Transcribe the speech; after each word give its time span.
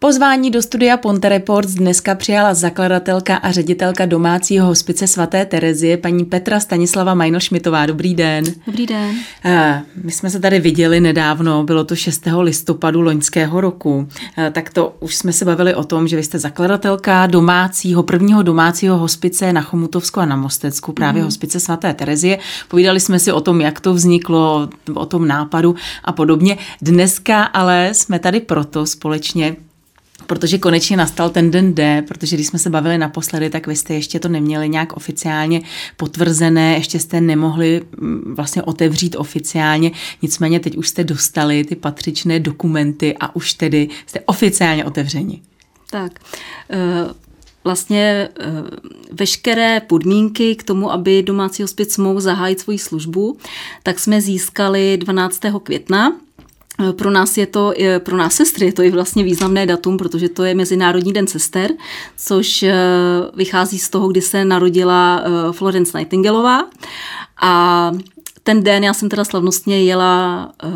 Pozvání 0.00 0.50
do 0.50 0.62
studia 0.62 0.96
Ponte 0.96 1.28
Reports 1.28 1.74
dneska 1.74 2.14
přijala 2.14 2.54
zakladatelka 2.54 3.36
a 3.36 3.52
ředitelka 3.52 4.06
domácího 4.06 4.66
hospice 4.66 5.06
svaté 5.06 5.46
Terezie, 5.46 5.96
paní 5.96 6.24
Petra 6.24 6.60
Stanislava 6.60 7.14
Majnošmitová. 7.14 7.86
Dobrý 7.86 8.14
den. 8.14 8.44
Dobrý 8.66 8.86
den. 8.86 9.16
My 10.04 10.12
jsme 10.12 10.30
se 10.30 10.40
tady 10.40 10.60
viděli 10.60 11.00
nedávno, 11.00 11.64
bylo 11.64 11.84
to 11.84 11.96
6. 11.96 12.22
listopadu 12.40 13.00
loňského 13.00 13.60
roku. 13.60 14.08
Tak 14.52 14.70
to 14.70 14.96
už 15.00 15.16
jsme 15.16 15.32
se 15.32 15.44
bavili 15.44 15.74
o 15.74 15.84
tom, 15.84 16.08
že 16.08 16.16
vy 16.16 16.22
jste 16.22 16.38
zakladatelka 16.38 17.26
domácího, 17.26 18.02
prvního 18.02 18.42
domácího 18.42 18.98
hospice 18.98 19.52
na 19.52 19.60
Chomutovsku 19.60 20.20
a 20.20 20.26
na 20.26 20.36
Mostecku, 20.36 20.92
právě 20.92 21.22
mm. 21.22 21.26
hospice 21.26 21.60
svaté 21.60 21.94
Terezie. 21.94 22.38
Povídali 22.68 23.00
jsme 23.00 23.18
si 23.18 23.32
o 23.32 23.40
tom, 23.40 23.60
jak 23.60 23.80
to 23.80 23.94
vzniklo, 23.94 24.68
o 24.94 25.06
tom 25.06 25.28
nápadu 25.28 25.74
a 26.04 26.12
podobně. 26.12 26.58
Dneska 26.82 27.42
ale 27.42 27.90
jsme 27.92 28.18
tady 28.18 28.40
proto 28.40 28.86
společně, 28.86 29.56
protože 30.28 30.58
konečně 30.58 30.96
nastal 30.96 31.30
ten 31.30 31.50
den 31.50 31.74
D, 31.74 32.02
protože 32.02 32.36
když 32.36 32.46
jsme 32.46 32.58
se 32.58 32.70
bavili 32.70 32.98
naposledy, 32.98 33.50
tak 33.50 33.66
vy 33.66 33.76
jste 33.76 33.94
ještě 33.94 34.20
to 34.20 34.28
neměli 34.28 34.68
nějak 34.68 34.92
oficiálně 34.92 35.60
potvrzené, 35.96 36.74
ještě 36.74 36.98
jste 36.98 37.20
nemohli 37.20 37.82
mm, 38.00 38.34
vlastně 38.36 38.62
otevřít 38.62 39.16
oficiálně, 39.16 39.90
nicméně 40.22 40.60
teď 40.60 40.76
už 40.76 40.88
jste 40.88 41.04
dostali 41.04 41.64
ty 41.64 41.76
patřičné 41.76 42.40
dokumenty 42.40 43.16
a 43.20 43.36
už 43.36 43.54
tedy 43.54 43.88
jste 44.06 44.20
oficiálně 44.20 44.84
otevřeni. 44.84 45.42
Tak, 45.90 46.12
eh, 46.70 47.14
vlastně 47.64 48.28
eh, 48.40 48.46
veškeré 49.12 49.80
podmínky 49.80 50.56
k 50.56 50.62
tomu, 50.62 50.92
aby 50.92 51.22
domácí 51.22 51.62
hospic 51.62 51.98
mohl 51.98 52.20
zahájit 52.20 52.60
svoji 52.60 52.78
službu, 52.78 53.38
tak 53.82 53.98
jsme 53.98 54.20
získali 54.20 54.96
12. 54.96 55.60
května 55.60 56.12
pro 56.92 57.10
nás 57.10 57.36
je 57.36 57.46
to, 57.46 57.72
pro 57.98 58.16
nás 58.16 58.34
sestry 58.34 58.66
je 58.66 58.72
to 58.72 58.82
i 58.82 58.90
vlastně 58.90 59.24
významné 59.24 59.66
datum, 59.66 59.96
protože 59.96 60.28
to 60.28 60.44
je 60.44 60.54
Mezinárodní 60.54 61.12
den 61.12 61.26
sester, 61.26 61.70
což 62.16 62.62
eh, 62.62 62.74
vychází 63.34 63.78
z 63.78 63.90
toho, 63.90 64.08
kdy 64.08 64.20
se 64.20 64.44
narodila 64.44 65.22
eh, 65.24 65.52
Florence 65.52 65.98
Nightingaleová. 65.98 66.66
A 67.40 67.92
ten 68.42 68.62
den 68.62 68.84
já 68.84 68.94
jsem 68.94 69.08
teda 69.08 69.24
slavnostně 69.24 69.84
jela 69.84 70.52
eh, 70.62 70.68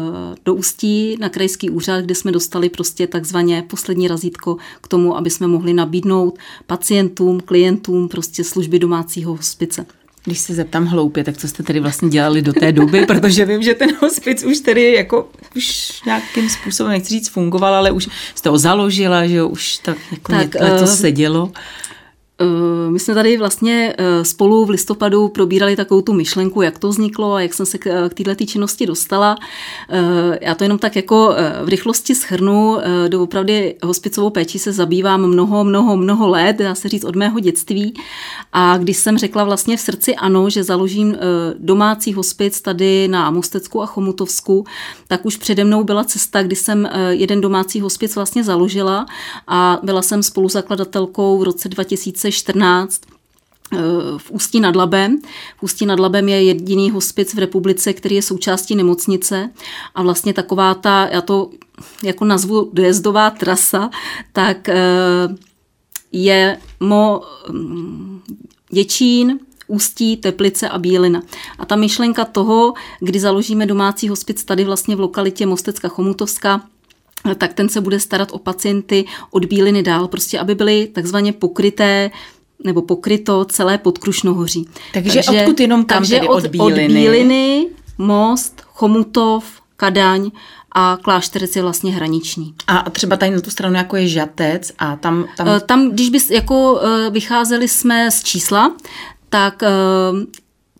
do 0.45 0.55
Ústí 0.55 1.17
na 1.20 1.28
krajský 1.28 1.70
úřad, 1.70 2.05
kde 2.05 2.14
jsme 2.14 2.33
dostali 2.33 2.69
prostě 2.69 3.06
takzvaně 3.06 3.64
poslední 3.70 4.08
razítko 4.08 4.56
k 4.80 4.89
tomu, 4.89 5.17
aby 5.17 5.30
jsme 5.30 5.47
mohli 5.47 5.73
nabídnout 5.73 6.39
pacientům, 6.67 7.41
klientům 7.41 8.08
prostě 8.08 8.45
služby 8.45 8.78
domácího 8.78 9.33
hospice. 9.33 9.86
Když 10.25 10.39
se 10.39 10.55
zeptám 10.55 10.86
hloupě, 10.86 11.25
tak 11.25 11.36
co 11.36 11.48
jste 11.48 11.62
tedy 11.62 11.80
vlastně 11.80 12.08
dělali 12.08 12.42
do 12.42 12.53
té 12.53 12.73
doby, 12.73 13.06
protože 13.06 13.45
vím, 13.45 13.62
že 13.62 13.75
ten 13.75 13.91
hospic 14.00 14.45
už 14.45 14.61
tedy 14.61 14.92
jako 14.92 15.28
už 15.56 16.00
nějakým 16.06 16.50
způsobem, 16.50 16.92
nechci 16.92 17.08
říct, 17.08 17.28
fungoval, 17.28 17.75
ale 17.75 17.91
už 17.91 18.08
jste 18.34 18.48
ho 18.48 18.58
založila, 18.58 19.27
že 19.27 19.36
jo, 19.36 19.48
už 19.48 19.78
tak 19.78 19.98
jako 20.11 20.33
tak, 20.33 20.55
něco 20.55 20.84
uh, 20.84 20.91
se 20.91 21.12
dělo. 21.12 21.53
Eh, 22.43 22.91
my 22.91 22.98
jsme 22.98 23.15
tady 23.15 23.37
vlastně 23.37 23.95
eh, 23.98 24.25
spolu 24.25 24.65
v 24.65 24.71
listopadu 24.71 25.29
probírali 25.29 25.77
takovou 25.77 26.03
tu 26.03 26.12
myšlenku, 26.12 26.62
jak 26.62 26.79
to 26.79 26.89
vzniklo 26.89 27.33
a 27.33 27.41
jak 27.41 27.55
jsem 27.55 27.67
se 27.67 27.79
k 27.79 27.87
eh, 27.87 28.25
této 28.25 28.45
činnosti 28.45 28.87
dostala. 28.87 29.37
Já 30.41 30.55
to 30.55 30.65
jenom 30.65 30.79
tak 30.79 30.97
jako 30.97 31.35
v 31.65 31.69
rychlosti 31.69 32.15
schrnu. 32.15 32.79
Doopravdy 33.09 33.75
hospicovou 33.83 34.31
péči 34.31 34.59
se 34.59 34.73
zabývám 34.73 35.27
mnoho, 35.27 35.65
mnoho, 35.65 35.97
mnoho 35.97 36.29
let, 36.29 36.57
dá 36.57 36.75
se 36.75 36.89
říct 36.89 37.05
od 37.05 37.17
mého 37.17 37.41
dětství. 37.41 37.95
A 38.53 38.79
když 38.79 38.97
jsem 38.97 39.19
řekla 39.19 39.45
vlastně 39.45 39.77
v 39.77 39.81
srdci 39.81 40.17
ano, 40.17 40.51
že 40.51 40.65
založím 40.65 41.17
domácí 41.59 42.13
hospic 42.13 42.61
tady 42.61 43.09
na 43.09 43.31
Mostecku 43.31 43.83
a 43.83 43.87
Chomutovsku, 43.87 44.65
tak 45.09 45.27
už 45.27 45.37
přede 45.37 45.65
mnou 45.65 45.85
byla 45.85 46.05
cesta, 46.05 46.43
kdy 46.43 46.57
jsem 46.57 46.89
jeden 47.11 47.41
domácí 47.41 47.81
hospic 47.81 48.17
vlastně 48.17 48.45
založila 48.45 49.07
a 49.48 49.81
byla 49.83 50.03
jsem 50.03 50.23
spoluzakladatelkou 50.23 51.39
v 51.39 51.43
roce 51.43 51.69
2000 51.69 52.31
2014 52.33 53.02
eh, 53.73 53.79
v 54.18 54.30
Ústí 54.30 54.61
nad 54.61 54.77
Labem. 54.77 55.18
V 55.58 55.62
Ústí 55.62 55.86
nad 55.86 56.01
Labem 56.01 56.29
je 56.29 56.42
jediný 56.42 56.90
hospic 56.90 57.34
v 57.34 57.39
republice, 57.39 57.92
který 57.92 58.14
je 58.14 58.23
součástí 58.23 58.74
nemocnice 58.74 59.51
a 59.95 60.02
vlastně 60.02 60.33
taková 60.33 60.74
ta, 60.74 61.08
já 61.12 61.20
to 61.20 61.51
jako 62.02 62.24
nazvu 62.24 62.70
dojezdová 62.73 63.30
trasa, 63.30 63.90
tak 64.33 64.68
eh, 64.68 64.77
je 66.12 66.58
Mo 66.80 67.23
mm, 67.51 68.23
Děčín, 68.70 69.39
Ústí, 69.67 70.17
Teplice 70.17 70.68
a 70.68 70.78
Bílina. 70.78 71.23
A 71.58 71.67
ta 71.67 71.77
myšlenka 71.77 72.24
toho, 72.24 72.74
kdy 73.01 73.20
založíme 73.20 73.67
domácí 73.67 74.08
hospic 74.08 74.45
tady 74.45 74.64
vlastně 74.64 74.96
v 74.96 75.01
lokalitě 75.01 75.46
Mostecka 75.46 75.89
Chomutovska, 75.89 76.62
tak 77.38 77.55
ten 77.55 77.68
se 77.68 77.80
bude 77.80 78.00
starat 78.00 78.28
o 78.33 78.38
pacienty 78.38 79.05
od 79.30 79.44
bíliny 79.44 79.83
dál, 79.83 80.08
prostě 80.08 80.38
aby 80.38 80.55
byly 80.55 80.86
takzvaně 80.86 81.33
pokryté 81.33 82.10
nebo 82.64 82.83
pokryto 82.83 83.44
celé 83.44 83.78
podkrušnohoří. 83.78 84.68
Takže, 84.92 85.22
takže 85.24 85.40
odkud 85.40 85.60
jenom 85.60 85.84
tam 85.84 85.98
takže 85.98 86.20
od, 86.20 86.44
od 86.44 86.46
bíliny? 86.46 86.84
Od 86.84 86.88
bíliny, 86.88 87.66
most, 87.98 88.62
Chomutov, 88.66 89.44
Kadaň 89.77 90.30
a 90.72 90.98
Klášterec 91.02 91.56
je 91.56 91.62
vlastně 91.62 91.92
hraniční. 91.92 92.55
A 92.66 92.90
třeba 92.90 93.16
tady 93.16 93.30
na 93.30 93.40
tu 93.40 93.50
stranu 93.50 93.74
jako 93.74 93.96
je 93.96 94.08
Žatec 94.08 94.72
a 94.78 94.96
tam... 94.96 95.28
Tam, 95.36 95.48
eh, 95.48 95.60
tam 95.60 95.90
když 95.90 96.10
bys 96.10 96.30
jako 96.30 96.80
eh, 96.83 97.10
vycházeli 97.10 97.68
jsme 97.68 98.10
z 98.10 98.22
čísla, 98.22 98.72
tak 99.28 99.62
eh, 99.62 99.68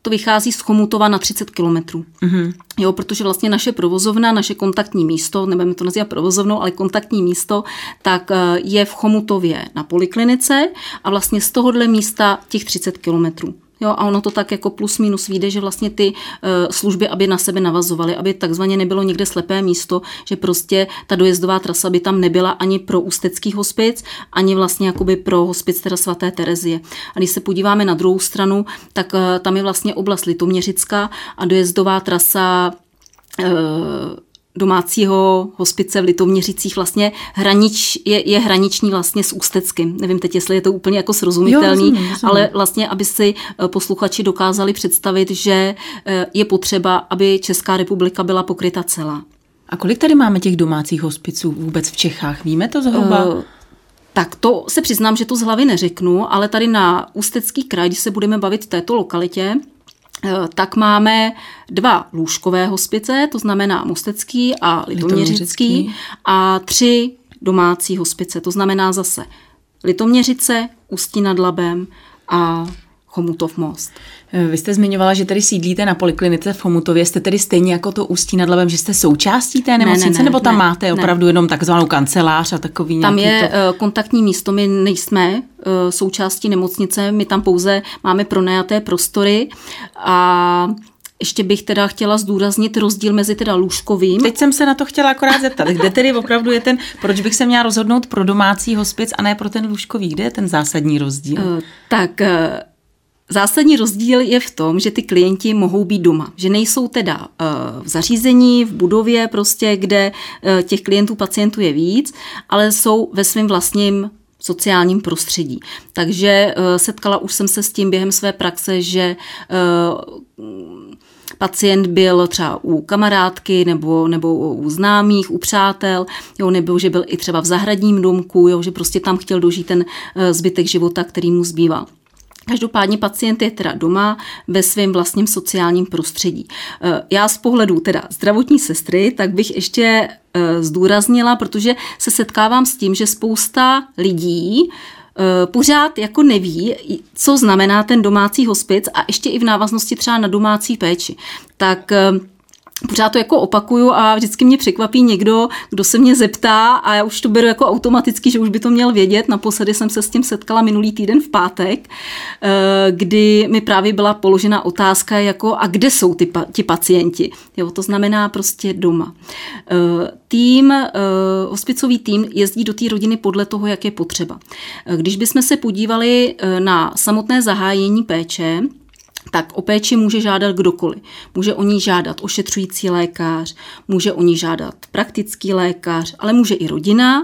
to 0.03 0.11
vychází 0.11 0.53
z 0.53 0.61
Chomutova 0.61 1.09
na 1.09 1.19
30 1.19 1.51
kilometrů. 1.51 2.05
Mm-hmm. 2.23 2.53
Jo, 2.79 2.93
protože 2.93 3.25
vlastně 3.25 3.51
naše 3.51 3.73
provozovna, 3.73 4.33
naše 4.33 4.55
kontaktní 4.55 5.05
místo, 5.05 5.47
nebudeme 5.47 5.75
to 5.75 5.85
nazývat 5.85 6.09
provozovnou, 6.09 6.61
ale 6.61 6.71
kontaktní 6.71 7.23
místo, 7.23 7.65
tak 8.03 8.31
eh, 8.31 8.37
je 8.65 8.85
v 8.85 8.95
Chomutově 8.95 9.69
na 9.75 9.85
poliklinice 9.85 10.69
a 11.05 11.11
vlastně 11.11 11.41
z 11.41 11.51
tohohle 11.51 11.89
místa 11.89 12.39
těch 12.49 12.65
30 12.65 12.99
kilometrů. 12.99 13.55
Jo, 13.83 13.89
a 13.89 14.05
ono 14.05 14.21
to 14.21 14.31
tak 14.31 14.53
jako 14.53 14.71
plus 14.71 14.99
minus 14.99 15.29
vyjde, 15.29 15.51
že 15.51 15.61
vlastně 15.61 15.91
ty 15.91 16.13
uh, 16.13 16.49
služby, 16.71 17.09
aby 17.09 17.27
na 17.27 17.39
sebe 17.39 17.61
navazovaly, 17.61 18.17
aby 18.17 18.35
takzvaně 18.35 18.77
nebylo 18.77 19.03
někde 19.03 19.27
slepé 19.27 19.63
místo, 19.63 20.03
že 20.25 20.37
prostě 20.37 20.87
ta 21.07 21.17
dojezdová 21.17 21.59
trasa 21.59 21.91
by 21.91 22.01
tam 22.01 22.21
nebyla 22.21 22.51
ani 22.51 22.79
pro 22.79 23.01
ústecký 23.01 23.53
hospic, 23.53 24.05
ani 24.33 24.55
vlastně 24.55 24.87
jakoby 24.87 25.17
pro 25.17 25.47
hospic 25.47 25.81
teda 25.81 25.97
svaté 25.97 26.31
Terezie. 26.31 26.81
A 27.15 27.19
když 27.19 27.31
se 27.31 27.41
podíváme 27.41 27.85
na 27.85 27.95
druhou 27.95 28.19
stranu, 28.19 28.67
tak 28.93 29.15
uh, 29.15 29.21
tam 29.39 29.57
je 29.57 29.63
vlastně 29.63 29.95
oblast 29.95 30.25
Litoměřická 30.25 31.11
a 31.39 31.45
dojezdová 31.45 32.01
trasa 32.01 32.73
uh, 33.39 33.47
domácího 34.57 35.49
hospice 35.57 36.01
v 36.03 36.05
Litoměřicích 36.05 36.77
vlastně 36.77 37.13
hranič, 37.35 37.99
je, 38.05 38.31
je 38.31 38.39
hraniční 38.39 38.91
vlastně 38.91 39.25
s 39.25 39.33
Ústeckým. 39.33 39.97
Nevím 40.01 40.19
teď, 40.19 40.35
jestli 40.35 40.55
je 40.55 40.61
to 40.61 40.73
úplně 40.73 40.97
jako 40.97 41.13
srozumitelný, 41.13 41.67
jo, 41.67 41.71
rozumím, 41.71 41.95
rozumím. 41.95 42.17
ale 42.23 42.51
vlastně, 42.53 42.89
aby 42.89 43.05
si 43.05 43.35
eh, 43.35 43.69
posluchači 43.69 44.23
dokázali 44.23 44.73
představit, 44.73 45.31
že 45.31 45.75
eh, 46.07 46.27
je 46.35 46.45
potřeba, 46.45 46.97
aby 46.97 47.39
Česká 47.43 47.77
republika 47.77 48.23
byla 48.23 48.43
pokryta 48.43 48.83
celá. 48.83 49.23
A 49.69 49.77
kolik 49.77 49.99
tady 49.99 50.15
máme 50.15 50.41
těch 50.41 50.57
domácích 50.57 51.03
hospiců 51.03 51.53
vůbec 51.53 51.91
v 51.91 51.97
Čechách? 51.97 52.45
Víme 52.45 52.69
to 52.69 52.83
zhruba? 52.83 53.25
Uh, 53.25 53.43
tak 54.13 54.35
to 54.35 54.65
se 54.69 54.83
přiznám, 54.83 55.17
že 55.17 55.25
to 55.25 55.37
z 55.37 55.43
hlavy 55.43 55.65
neřeknu, 55.65 56.33
ale 56.33 56.49
tady 56.49 56.67
na 56.67 57.15
Ústecký 57.15 57.65
kraj, 57.65 57.89
když 57.89 57.99
se 57.99 58.11
budeme 58.11 58.39
bavit 58.39 58.65
v 58.65 58.67
této 58.67 58.95
lokalitě, 58.95 59.57
tak 60.55 60.77
máme 60.77 61.33
dva 61.71 62.09
lůžkové 62.13 62.67
hospice, 62.67 63.29
to 63.33 63.39
znamená 63.39 63.85
Mostecký 63.85 64.55
a 64.61 64.85
Litoměřický, 64.89 65.95
a 66.25 66.59
tři 66.59 67.11
domácí 67.43 67.97
hospice, 67.97 68.41
to 68.41 68.51
znamená 68.51 68.93
zase 68.93 69.25
Litoměřice, 69.85 70.69
Ústí 70.89 71.21
nad 71.21 71.39
Labem 71.39 71.87
a 72.29 72.67
Chomutov 73.13 73.59
most. 73.59 73.93
Eh, 74.33 74.47
vy 74.47 74.59
jste 74.59 74.75
zmiňovala, 74.75 75.15
že 75.15 75.25
tady 75.25 75.43
sídlíte 75.43 75.87
na 75.87 75.95
poliklinice 75.95 76.53
v 76.53 76.61
Chomutově. 76.61 77.07
Jste 77.07 77.21
tedy 77.21 77.39
stejně 77.39 77.73
jako 77.73 77.93
to 77.93 78.07
Ústí 78.07 78.37
nad 78.37 78.49
Labem, 78.49 78.69
že 78.69 78.79
jste 78.79 78.95
součástí 78.95 79.63
té 79.63 79.79
nemocnice, 79.79 80.11
ne, 80.11 80.13
ne, 80.13 80.19
ne, 80.19 80.25
nebo 80.25 80.41
tam 80.41 80.55
ne, 80.55 80.59
máte 80.59 80.87
ne. 80.87 80.93
opravdu 80.93 81.27
jenom 81.27 81.49
takzvanou 81.49 81.87
kancelář 81.87 82.53
a 82.53 82.59
takový 82.59 83.01
Tam 83.01 83.19
je 83.19 83.41
to... 83.41 83.57
Eh, 83.57 83.79
kontaktní 83.79 84.23
místo, 84.23 84.53
my 84.53 84.67
nejsme 84.67 85.43
eh, 85.43 85.93
součástí 85.93 86.49
nemocnice, 86.49 87.13
my 87.13 87.25
tam 87.25 87.43
pouze 87.43 87.83
máme 88.05 88.25
pronajaté 88.25 88.81
prostory 88.81 89.49
a 89.97 90.69
ještě 91.21 91.43
bych 91.43 91.63
teda 91.63 91.87
chtěla 91.87 92.19
zdůraznit 92.19 92.77
rozdíl 92.77 93.13
mezi 93.13 93.35
teda 93.35 93.55
lůžkovým. 93.55 94.21
Teď 94.21 94.39
jsem 94.39 94.53
se 94.53 94.67
na 94.67 94.75
to 94.75 94.85
chtěla 94.85 95.11
akorát 95.11 95.41
zeptat, 95.41 95.69
kde 95.69 95.91
tedy 95.91 96.13
opravdu 96.13 96.53
je 96.53 96.61
ten, 96.61 96.79
proč 97.01 97.21
bych 97.21 97.35
se 97.35 97.47
měla 97.47 97.63
rozhodnout 97.63 98.07
pro 98.07 98.25
domácí 98.25 98.77
hospic 98.77 99.13
a 99.19 99.23
ne 99.23 99.35
pro 99.35 99.51
ten 99.51 99.67
lůžkový, 99.67 100.09
kde 100.09 100.25
je 100.25 100.31
ten 100.31 100.49
zásadní 100.49 100.99
rozdíl? 100.99 101.63
Tak 101.89 102.21
Zásadní 103.33 103.77
rozdíl 103.77 104.21
je 104.21 104.41
v 104.41 104.51
tom, 104.51 104.81
že 104.81 104.91
ty 104.91 105.03
klienti 105.03 105.55
mohou 105.55 105.85
být 105.85 105.99
doma, 105.99 106.33
že 106.37 106.49
nejsou 106.49 106.89
teda 106.89 107.29
eh, 107.41 107.45
v 107.83 107.89
zařízení, 107.89 108.65
v 108.65 108.73
budově, 108.73 109.29
prostě, 109.29 109.77
kde 109.77 110.13
eh, 110.43 110.63
těch 110.63 110.83
klientů, 110.83 111.15
pacientů 111.15 111.61
je 111.61 111.73
víc, 111.73 112.15
ale 112.49 112.73
jsou 112.73 113.11
ve 113.13 113.25
svém 113.25 113.47
vlastním 113.47 114.11
sociálním 114.41 115.01
prostředí. 115.01 115.61
Takže 115.93 116.55
eh, 116.57 116.79
setkala 116.79 117.19
už 117.19 117.33
jsem 117.33 117.49
se 117.49 117.63
s 117.63 117.73
tím 117.73 117.91
během 117.91 118.13
své 118.13 118.33
praxe, 118.33 118.83
že 118.83 119.17
pacient 121.39 121.87
byl 121.87 122.27
třeba 122.27 122.65
u 122.65 122.81
kamarádky 122.81 123.65
nebo, 123.65 124.09
nebo 124.09 124.55
u 124.55 124.71
známých, 124.71 125.31
u 125.31 125.39
přátel, 125.39 126.07
jo, 126.39 126.51
nebo 126.51 126.79
že 126.79 126.91
byl 126.91 127.05
i 127.07 127.17
třeba 127.17 127.41
v 127.41 127.45
zahradním 127.45 128.03
domku, 128.03 128.49
jo, 128.49 128.63
že 128.63 128.71
prostě 128.71 129.01
tam 129.01 129.19
chtěl 129.19 129.41
dožít 129.41 129.67
ten 129.67 129.85
zbytek 130.31 130.67
života, 130.67 131.05
který 131.05 131.31
mu 131.31 131.45
zbývá. 131.45 131.87
Každopádně 132.45 132.99
pacient 132.99 133.43
je 133.43 133.51
teda 133.51 133.73
doma 133.75 134.19
ve 134.49 134.63
svém 134.63 134.93
vlastním 134.93 135.27
sociálním 135.27 135.87
prostředí. 135.87 136.49
Eh, 136.83 137.03
já 137.11 137.29
z 137.29 137.39
pohledu 137.39 137.81
teda 137.81 138.03
zdravotní 138.11 138.59
sestry, 138.59 139.11
tak 139.11 139.35
bych 139.35 139.55
ještě 139.55 140.09
eh, 140.35 140.63
zdůraznila, 140.63 141.37
protože 141.37 141.75
se 141.99 142.11
setkávám 142.11 142.67
s 142.67 142.77
tím, 142.77 142.95
že 142.95 143.07
spousta 143.07 143.89
lidí 143.99 144.71
Eh, 145.19 145.47
pořád 145.47 145.99
jako 145.99 146.23
neví, 146.23 146.75
co 147.15 147.37
znamená 147.37 147.83
ten 147.83 148.03
domácí 148.03 148.47
hospic 148.47 148.89
a 148.95 149.05
ještě 149.09 149.31
i 149.31 149.39
v 149.39 149.45
návaznosti 149.45 149.97
třeba 149.97 150.19
na 150.19 150.29
domácí 150.29 150.77
péči. 150.77 151.17
Tak 151.57 151.93
pořád 152.89 153.13
to 153.13 153.19
jako 153.19 153.41
opakuju 153.41 153.91
a 153.91 154.15
vždycky 154.15 154.45
mě 154.45 154.59
překvapí 154.59 155.03
někdo, 155.03 155.49
kdo 155.71 155.85
se 155.85 155.99
mě 155.99 156.17
zeptá 156.17 156.75
a 156.75 156.95
já 156.95 157.05
už 157.05 157.21
to 157.21 157.29
beru 157.29 157.47
jako 157.47 157.67
automaticky, 157.67 158.31
že 158.31 158.39
už 158.39 158.49
by 158.49 158.61
to 158.61 158.71
měl 158.71 158.93
vědět. 158.93 159.29
Naposledy 159.29 159.75
jsem 159.75 159.91
se 159.91 160.03
s 160.03 160.11
tím 160.11 160.23
setkala 160.23 160.63
minulý 160.63 160.93
týden 160.93 161.21
v 161.21 161.29
pátek, 161.29 161.89
eh, 162.43 162.93
kdy 162.93 163.49
mi 163.51 163.61
právě 163.61 163.93
byla 163.93 164.15
položena 164.15 164.65
otázka 164.65 165.19
jako 165.19 165.57
a 165.57 165.67
kde 165.67 165.91
jsou 165.91 166.15
ty, 166.15 166.33
ti 166.53 166.63
pacienti. 166.63 167.31
Jo, 167.57 167.71
to 167.71 167.83
znamená 167.83 168.29
prostě 168.29 168.73
doma. 168.73 169.15
Eh, 169.71 170.11
tým, 170.29 170.73
eh, 170.73 170.91
hospicový 171.49 171.99
tým 171.99 172.27
jezdí 172.31 172.65
do 172.65 172.75
té 172.75 172.89
rodiny 172.89 173.17
podle 173.17 173.47
toho, 173.47 173.67
jak 173.67 173.85
je 173.85 173.91
potřeba. 173.91 174.39
Když 174.97 175.17
bychom 175.17 175.43
se 175.43 175.57
podívali 175.57 176.35
na 176.59 176.93
samotné 176.97 177.43
zahájení 177.43 178.03
péče, 178.03 178.63
tak 179.33 179.53
o 179.55 179.63
péči 179.63 179.97
může 179.97 180.21
žádat 180.21 180.57
kdokoliv. 180.57 181.03
Může 181.35 181.55
o 181.55 181.63
ní 181.63 181.81
žádat 181.81 182.21
ošetřující 182.23 182.91
lékař, 182.91 183.55
může 183.89 184.13
o 184.13 184.23
ní 184.23 184.37
žádat 184.37 184.75
praktický 184.93 185.53
lékař, 185.53 186.15
ale 186.19 186.33
může 186.33 186.55
i 186.55 186.67
rodina 186.67 187.23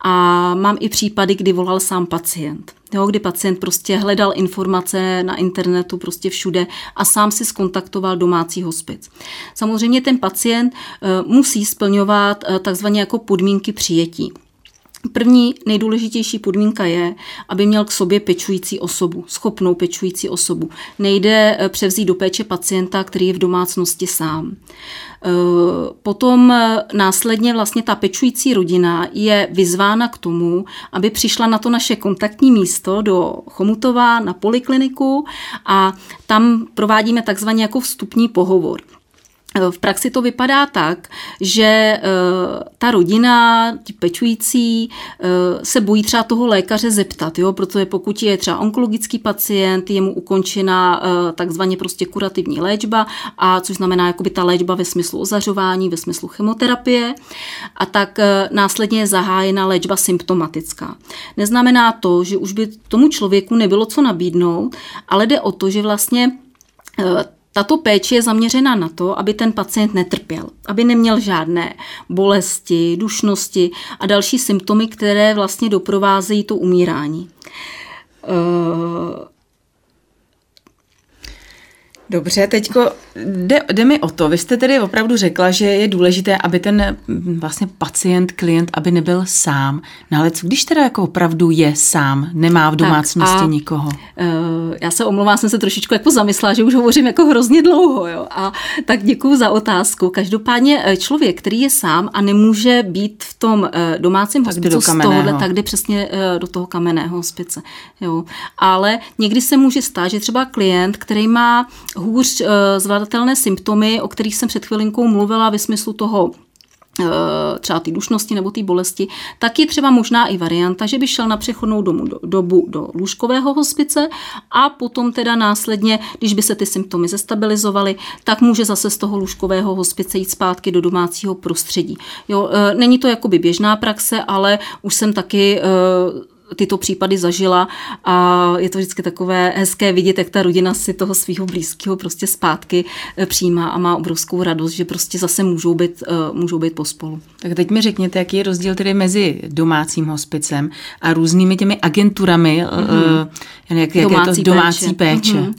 a 0.00 0.10
mám 0.54 0.76
i 0.80 0.88
případy, 0.88 1.34
kdy 1.34 1.52
volal 1.52 1.80
sám 1.80 2.06
pacient. 2.06 2.72
Jo, 2.94 3.06
kdy 3.06 3.18
pacient 3.18 3.58
prostě 3.58 3.96
hledal 3.96 4.32
informace 4.34 5.22
na 5.22 5.36
internetu 5.36 5.96
prostě 5.96 6.30
všude 6.30 6.66
a 6.96 7.04
sám 7.04 7.30
si 7.30 7.44
skontaktoval 7.44 8.16
domácí 8.16 8.62
hospic. 8.62 9.10
Samozřejmě 9.54 10.00
ten 10.00 10.18
pacient 10.18 10.74
uh, 10.74 11.32
musí 11.32 11.64
splňovat 11.64 12.44
uh, 12.48 12.58
takzvaně 12.58 13.00
jako 13.00 13.18
podmínky 13.18 13.72
přijetí. 13.72 14.32
První 15.12 15.54
nejdůležitější 15.66 16.38
podmínka 16.38 16.84
je, 16.84 17.14
aby 17.48 17.66
měl 17.66 17.84
k 17.84 17.92
sobě 17.92 18.20
pečující 18.20 18.80
osobu, 18.80 19.24
schopnou 19.26 19.74
pečující 19.74 20.28
osobu. 20.28 20.70
Nejde 20.98 21.56
eh, 21.60 21.68
převzít 21.68 22.04
do 22.04 22.14
péče 22.14 22.44
pacienta, 22.44 23.04
který 23.04 23.26
je 23.26 23.32
v 23.32 23.38
domácnosti 23.38 24.06
sám. 24.06 24.56
Eh, 25.24 25.28
potom 26.02 26.50
eh, 26.50 26.82
následně 26.92 27.52
vlastně 27.52 27.82
ta 27.82 27.94
pečující 27.94 28.54
rodina 28.54 29.08
je 29.12 29.48
vyzvána 29.50 30.08
k 30.08 30.18
tomu, 30.18 30.64
aby 30.92 31.10
přišla 31.10 31.46
na 31.46 31.58
to 31.58 31.70
naše 31.70 31.96
kontaktní 31.96 32.50
místo 32.50 33.02
do 33.02 33.38
Chomutova 33.50 34.20
na 34.20 34.32
polikliniku 34.32 35.24
a 35.66 35.92
tam 36.26 36.66
provádíme 36.74 37.22
takzvaně 37.22 37.62
jako 37.62 37.80
vstupní 37.80 38.28
pohovor. 38.28 38.80
V 39.70 39.78
praxi 39.78 40.10
to 40.10 40.22
vypadá 40.22 40.66
tak, 40.66 41.08
že 41.40 41.62
eh, 41.62 42.00
ta 42.78 42.90
rodina, 42.90 43.72
ti 43.84 43.92
pečující, 43.92 44.90
eh, 45.20 45.28
se 45.62 45.80
bojí 45.80 46.02
třeba 46.02 46.22
toho 46.22 46.46
lékaře 46.46 46.90
zeptat, 46.90 47.38
jo? 47.38 47.52
protože 47.52 47.86
pokud 47.86 48.22
je 48.22 48.36
třeba 48.36 48.58
onkologický 48.58 49.18
pacient, 49.18 49.90
je 49.90 50.00
mu 50.00 50.14
ukončena 50.14 51.02
eh, 51.02 51.32
takzvaně 51.32 51.76
prostě 51.76 52.06
kurativní 52.06 52.60
léčba, 52.60 53.06
a 53.38 53.60
což 53.60 53.76
znamená 53.76 54.06
jakoby 54.06 54.30
ta 54.30 54.44
léčba 54.44 54.74
ve 54.74 54.84
smyslu 54.84 55.20
ozařování, 55.20 55.88
ve 55.88 55.96
smyslu 55.96 56.28
chemoterapie, 56.28 57.14
a 57.76 57.86
tak 57.86 58.18
následně 58.50 59.00
je 59.00 59.06
zahájena 59.06 59.66
léčba 59.66 59.96
symptomatická. 59.96 60.96
Neznamená 61.36 61.92
to, 61.92 62.24
že 62.24 62.36
už 62.36 62.52
by 62.52 62.66
tomu 62.88 63.08
člověku 63.08 63.54
nebylo 63.54 63.86
co 63.86 64.02
nabídnout, 64.02 64.76
ale 65.08 65.26
jde 65.26 65.40
o 65.40 65.52
to, 65.52 65.70
že 65.70 65.82
vlastně 65.82 66.32
tato 67.54 67.76
péče 67.78 68.14
je 68.14 68.22
zaměřena 68.22 68.74
na 68.74 68.88
to, 68.88 69.18
aby 69.18 69.34
ten 69.34 69.52
pacient 69.52 69.94
netrpěl, 69.94 70.50
aby 70.66 70.84
neměl 70.84 71.20
žádné 71.20 71.74
bolesti, 72.08 72.96
dušnosti 72.96 73.70
a 74.00 74.06
další 74.06 74.38
symptomy, 74.38 74.88
které 74.88 75.34
vlastně 75.34 75.68
doprovázejí 75.68 76.44
to 76.44 76.56
umírání. 76.56 77.30
Dobře, 82.10 82.46
teďko 82.46 82.90
jde, 83.16 83.60
jde 83.72 83.84
mi 83.84 84.00
o 84.00 84.10
to. 84.10 84.28
Vy 84.28 84.38
jste 84.38 84.56
tedy 84.56 84.80
opravdu 84.80 85.16
řekla, 85.16 85.50
že 85.50 85.66
je 85.66 85.88
důležité, 85.88 86.36
aby 86.36 86.60
ten 86.60 86.96
mm, 87.08 87.40
vlastně 87.40 87.66
pacient, 87.78 88.32
klient, 88.32 88.70
aby 88.74 88.90
nebyl 88.90 89.22
sám. 89.26 89.82
No 90.10 90.18
ale 90.18 90.30
co 90.30 90.46
když 90.46 90.64
teda 90.64 90.82
jako 90.82 91.02
opravdu 91.02 91.50
je 91.50 91.76
sám, 91.76 92.30
nemá 92.32 92.70
v 92.70 92.76
domácnosti 92.76 93.34
tak 93.34 93.42
a, 93.42 93.46
nikoho? 93.46 93.88
Uh, 93.88 93.94
já 94.80 94.90
se 94.90 95.04
omlouvám, 95.04 95.38
jsem 95.38 95.50
se 95.50 95.58
trošičku 95.58 95.94
jako 95.94 96.10
zamyslela, 96.10 96.54
že 96.54 96.64
už 96.64 96.74
hovořím 96.74 97.06
jako 97.06 97.24
hrozně 97.26 97.62
dlouho. 97.62 98.06
Jo? 98.06 98.26
A 98.30 98.52
tak 98.84 99.02
děkuji 99.02 99.36
za 99.36 99.50
otázku. 99.50 100.10
Každopádně 100.10 100.82
eh, 100.84 100.96
člověk, 100.96 101.38
který 101.38 101.60
je 101.60 101.70
sám 101.70 102.10
a 102.12 102.20
nemůže 102.20 102.82
být 102.82 103.24
v 103.24 103.38
tom 103.38 103.60
uh, 103.60 103.68
domácím 103.98 104.44
hospicu 104.44 104.80
z 104.80 104.86
tohohle, 105.02 105.32
tak 105.38 105.52
jde 105.52 105.62
přesně 105.62 106.08
do 106.38 106.46
toho 106.46 106.66
kamenného 106.66 107.16
hospice. 107.16 107.62
Jo? 108.00 108.24
Ale 108.58 108.98
někdy 109.18 109.40
se 109.40 109.56
může 109.56 109.82
stát, 109.82 110.08
že 110.08 110.20
třeba 110.20 110.44
klient, 110.44 110.96
který 110.96 111.28
má 111.28 111.68
hůř 111.96 112.40
eh, 112.40 112.80
zvládatelné 113.04 113.36
symptomy, 113.36 114.00
o 114.00 114.08
kterých 114.08 114.36
jsem 114.36 114.48
před 114.48 114.66
chvilinkou 114.66 115.06
mluvila 115.06 115.50
ve 115.50 115.58
smyslu 115.58 115.92
toho 115.92 116.30
eh, 117.00 117.58
třeba 117.60 117.80
ty 117.80 117.92
dušnosti 117.92 118.34
nebo 118.34 118.50
ty 118.50 118.62
bolesti, 118.62 119.08
tak 119.38 119.58
je 119.58 119.66
třeba 119.66 119.90
možná 119.90 120.26
i 120.26 120.36
varianta, 120.36 120.86
že 120.86 120.98
by 120.98 121.06
šel 121.06 121.28
na 121.28 121.36
přechodnou 121.36 121.82
domu, 121.82 122.06
do, 122.06 122.20
dobu 122.22 122.66
do 122.68 122.90
lůžkového 122.94 123.54
hospice 123.54 124.08
a 124.50 124.68
potom 124.68 125.12
teda 125.12 125.36
následně, 125.36 125.98
když 126.18 126.34
by 126.34 126.42
se 126.42 126.54
ty 126.54 126.66
symptomy 126.66 127.08
zestabilizovaly, 127.08 127.96
tak 128.24 128.40
může 128.40 128.64
zase 128.64 128.90
z 128.90 128.96
toho 128.96 129.18
lůžkového 129.18 129.74
hospice 129.74 130.18
jít 130.18 130.30
zpátky 130.30 130.72
do 130.72 130.80
domácího 130.80 131.34
prostředí. 131.34 131.96
Jo, 132.28 132.48
eh, 132.52 132.74
není 132.74 132.98
to 132.98 133.08
jakoby 133.08 133.38
běžná 133.38 133.76
praxe, 133.76 134.22
ale 134.22 134.58
už 134.82 134.94
jsem 134.94 135.12
taky 135.12 135.60
tyto 136.54 136.78
případy 136.78 137.18
zažila 137.18 137.68
a 138.04 138.54
je 138.58 138.70
to 138.70 138.78
vždycky 138.78 139.02
takové 139.02 139.52
hezké 139.56 139.92
vidět, 139.92 140.18
jak 140.18 140.30
ta 140.30 140.42
rodina 140.42 140.74
si 140.74 140.94
toho 140.94 141.14
svého 141.14 141.46
blízkého 141.46 141.96
prostě 141.96 142.26
zpátky 142.26 142.84
eh, 143.16 143.26
přijímá 143.26 143.68
a 143.68 143.78
má 143.78 143.96
obrovskou 143.96 144.42
radost, 144.42 144.72
že 144.72 144.84
prostě 144.84 145.18
zase 145.18 145.42
můžou 145.42 145.74
být, 145.74 146.02
eh, 146.06 146.12
můžou 146.32 146.58
být 146.58 146.74
pospolu. 146.74 147.20
Tak 147.40 147.54
teď 147.54 147.70
mi 147.70 147.80
řekněte, 147.80 148.18
jaký 148.18 148.36
je 148.36 148.42
rozdíl 148.42 148.74
tedy 148.74 148.94
mezi 148.94 149.40
domácím 149.48 150.06
hospicem 150.06 150.70
a 151.00 151.12
různými 151.12 151.56
těmi 151.56 151.78
agenturami, 151.80 152.64
mm-hmm. 152.66 153.28
jak, 153.76 153.94
jak 153.94 154.08
domácí 154.08 154.40
je 154.40 154.44
to 154.44 154.50
domácí 154.50 154.94
péče. 154.94 155.16
péče. 155.20 155.34
Mm-hmm. 155.34 155.54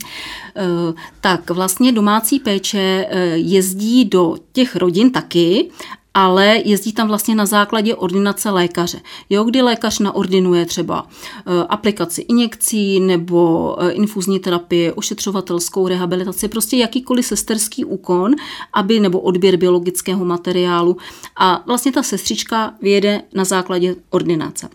Tak 1.20 1.50
vlastně 1.50 1.92
domácí 1.92 2.40
péče 2.40 3.06
jezdí 3.34 4.04
do 4.04 4.36
těch 4.52 4.76
rodin 4.76 5.10
taky, 5.10 5.68
ale 6.16 6.62
jezdí 6.64 6.92
tam 6.92 7.08
vlastně 7.08 7.34
na 7.34 7.46
základě 7.46 7.94
ordinace 7.94 8.50
lékaře. 8.50 9.00
Jo, 9.30 9.44
kdy 9.44 9.62
lékař 9.62 9.98
naordinuje 9.98 10.66
třeba 10.66 11.06
eh, 11.06 11.66
aplikaci 11.68 12.20
injekcí 12.20 13.00
nebo 13.00 13.76
eh, 13.82 13.90
infuzní 13.90 14.40
terapie, 14.40 14.92
ošetřovatelskou 14.92 15.88
rehabilitaci, 15.88 16.48
prostě 16.48 16.76
jakýkoliv 16.76 17.26
sesterský 17.26 17.84
úkon, 17.84 18.34
aby 18.72 19.00
nebo 19.00 19.20
odběr 19.20 19.56
biologického 19.56 20.24
materiálu 20.24 20.96
a 21.36 21.62
vlastně 21.66 21.92
ta 21.92 22.02
sestřička 22.02 22.74
vyjede 22.82 23.22
na 23.34 23.44
základě 23.44 23.96
ordinace. 24.10 24.68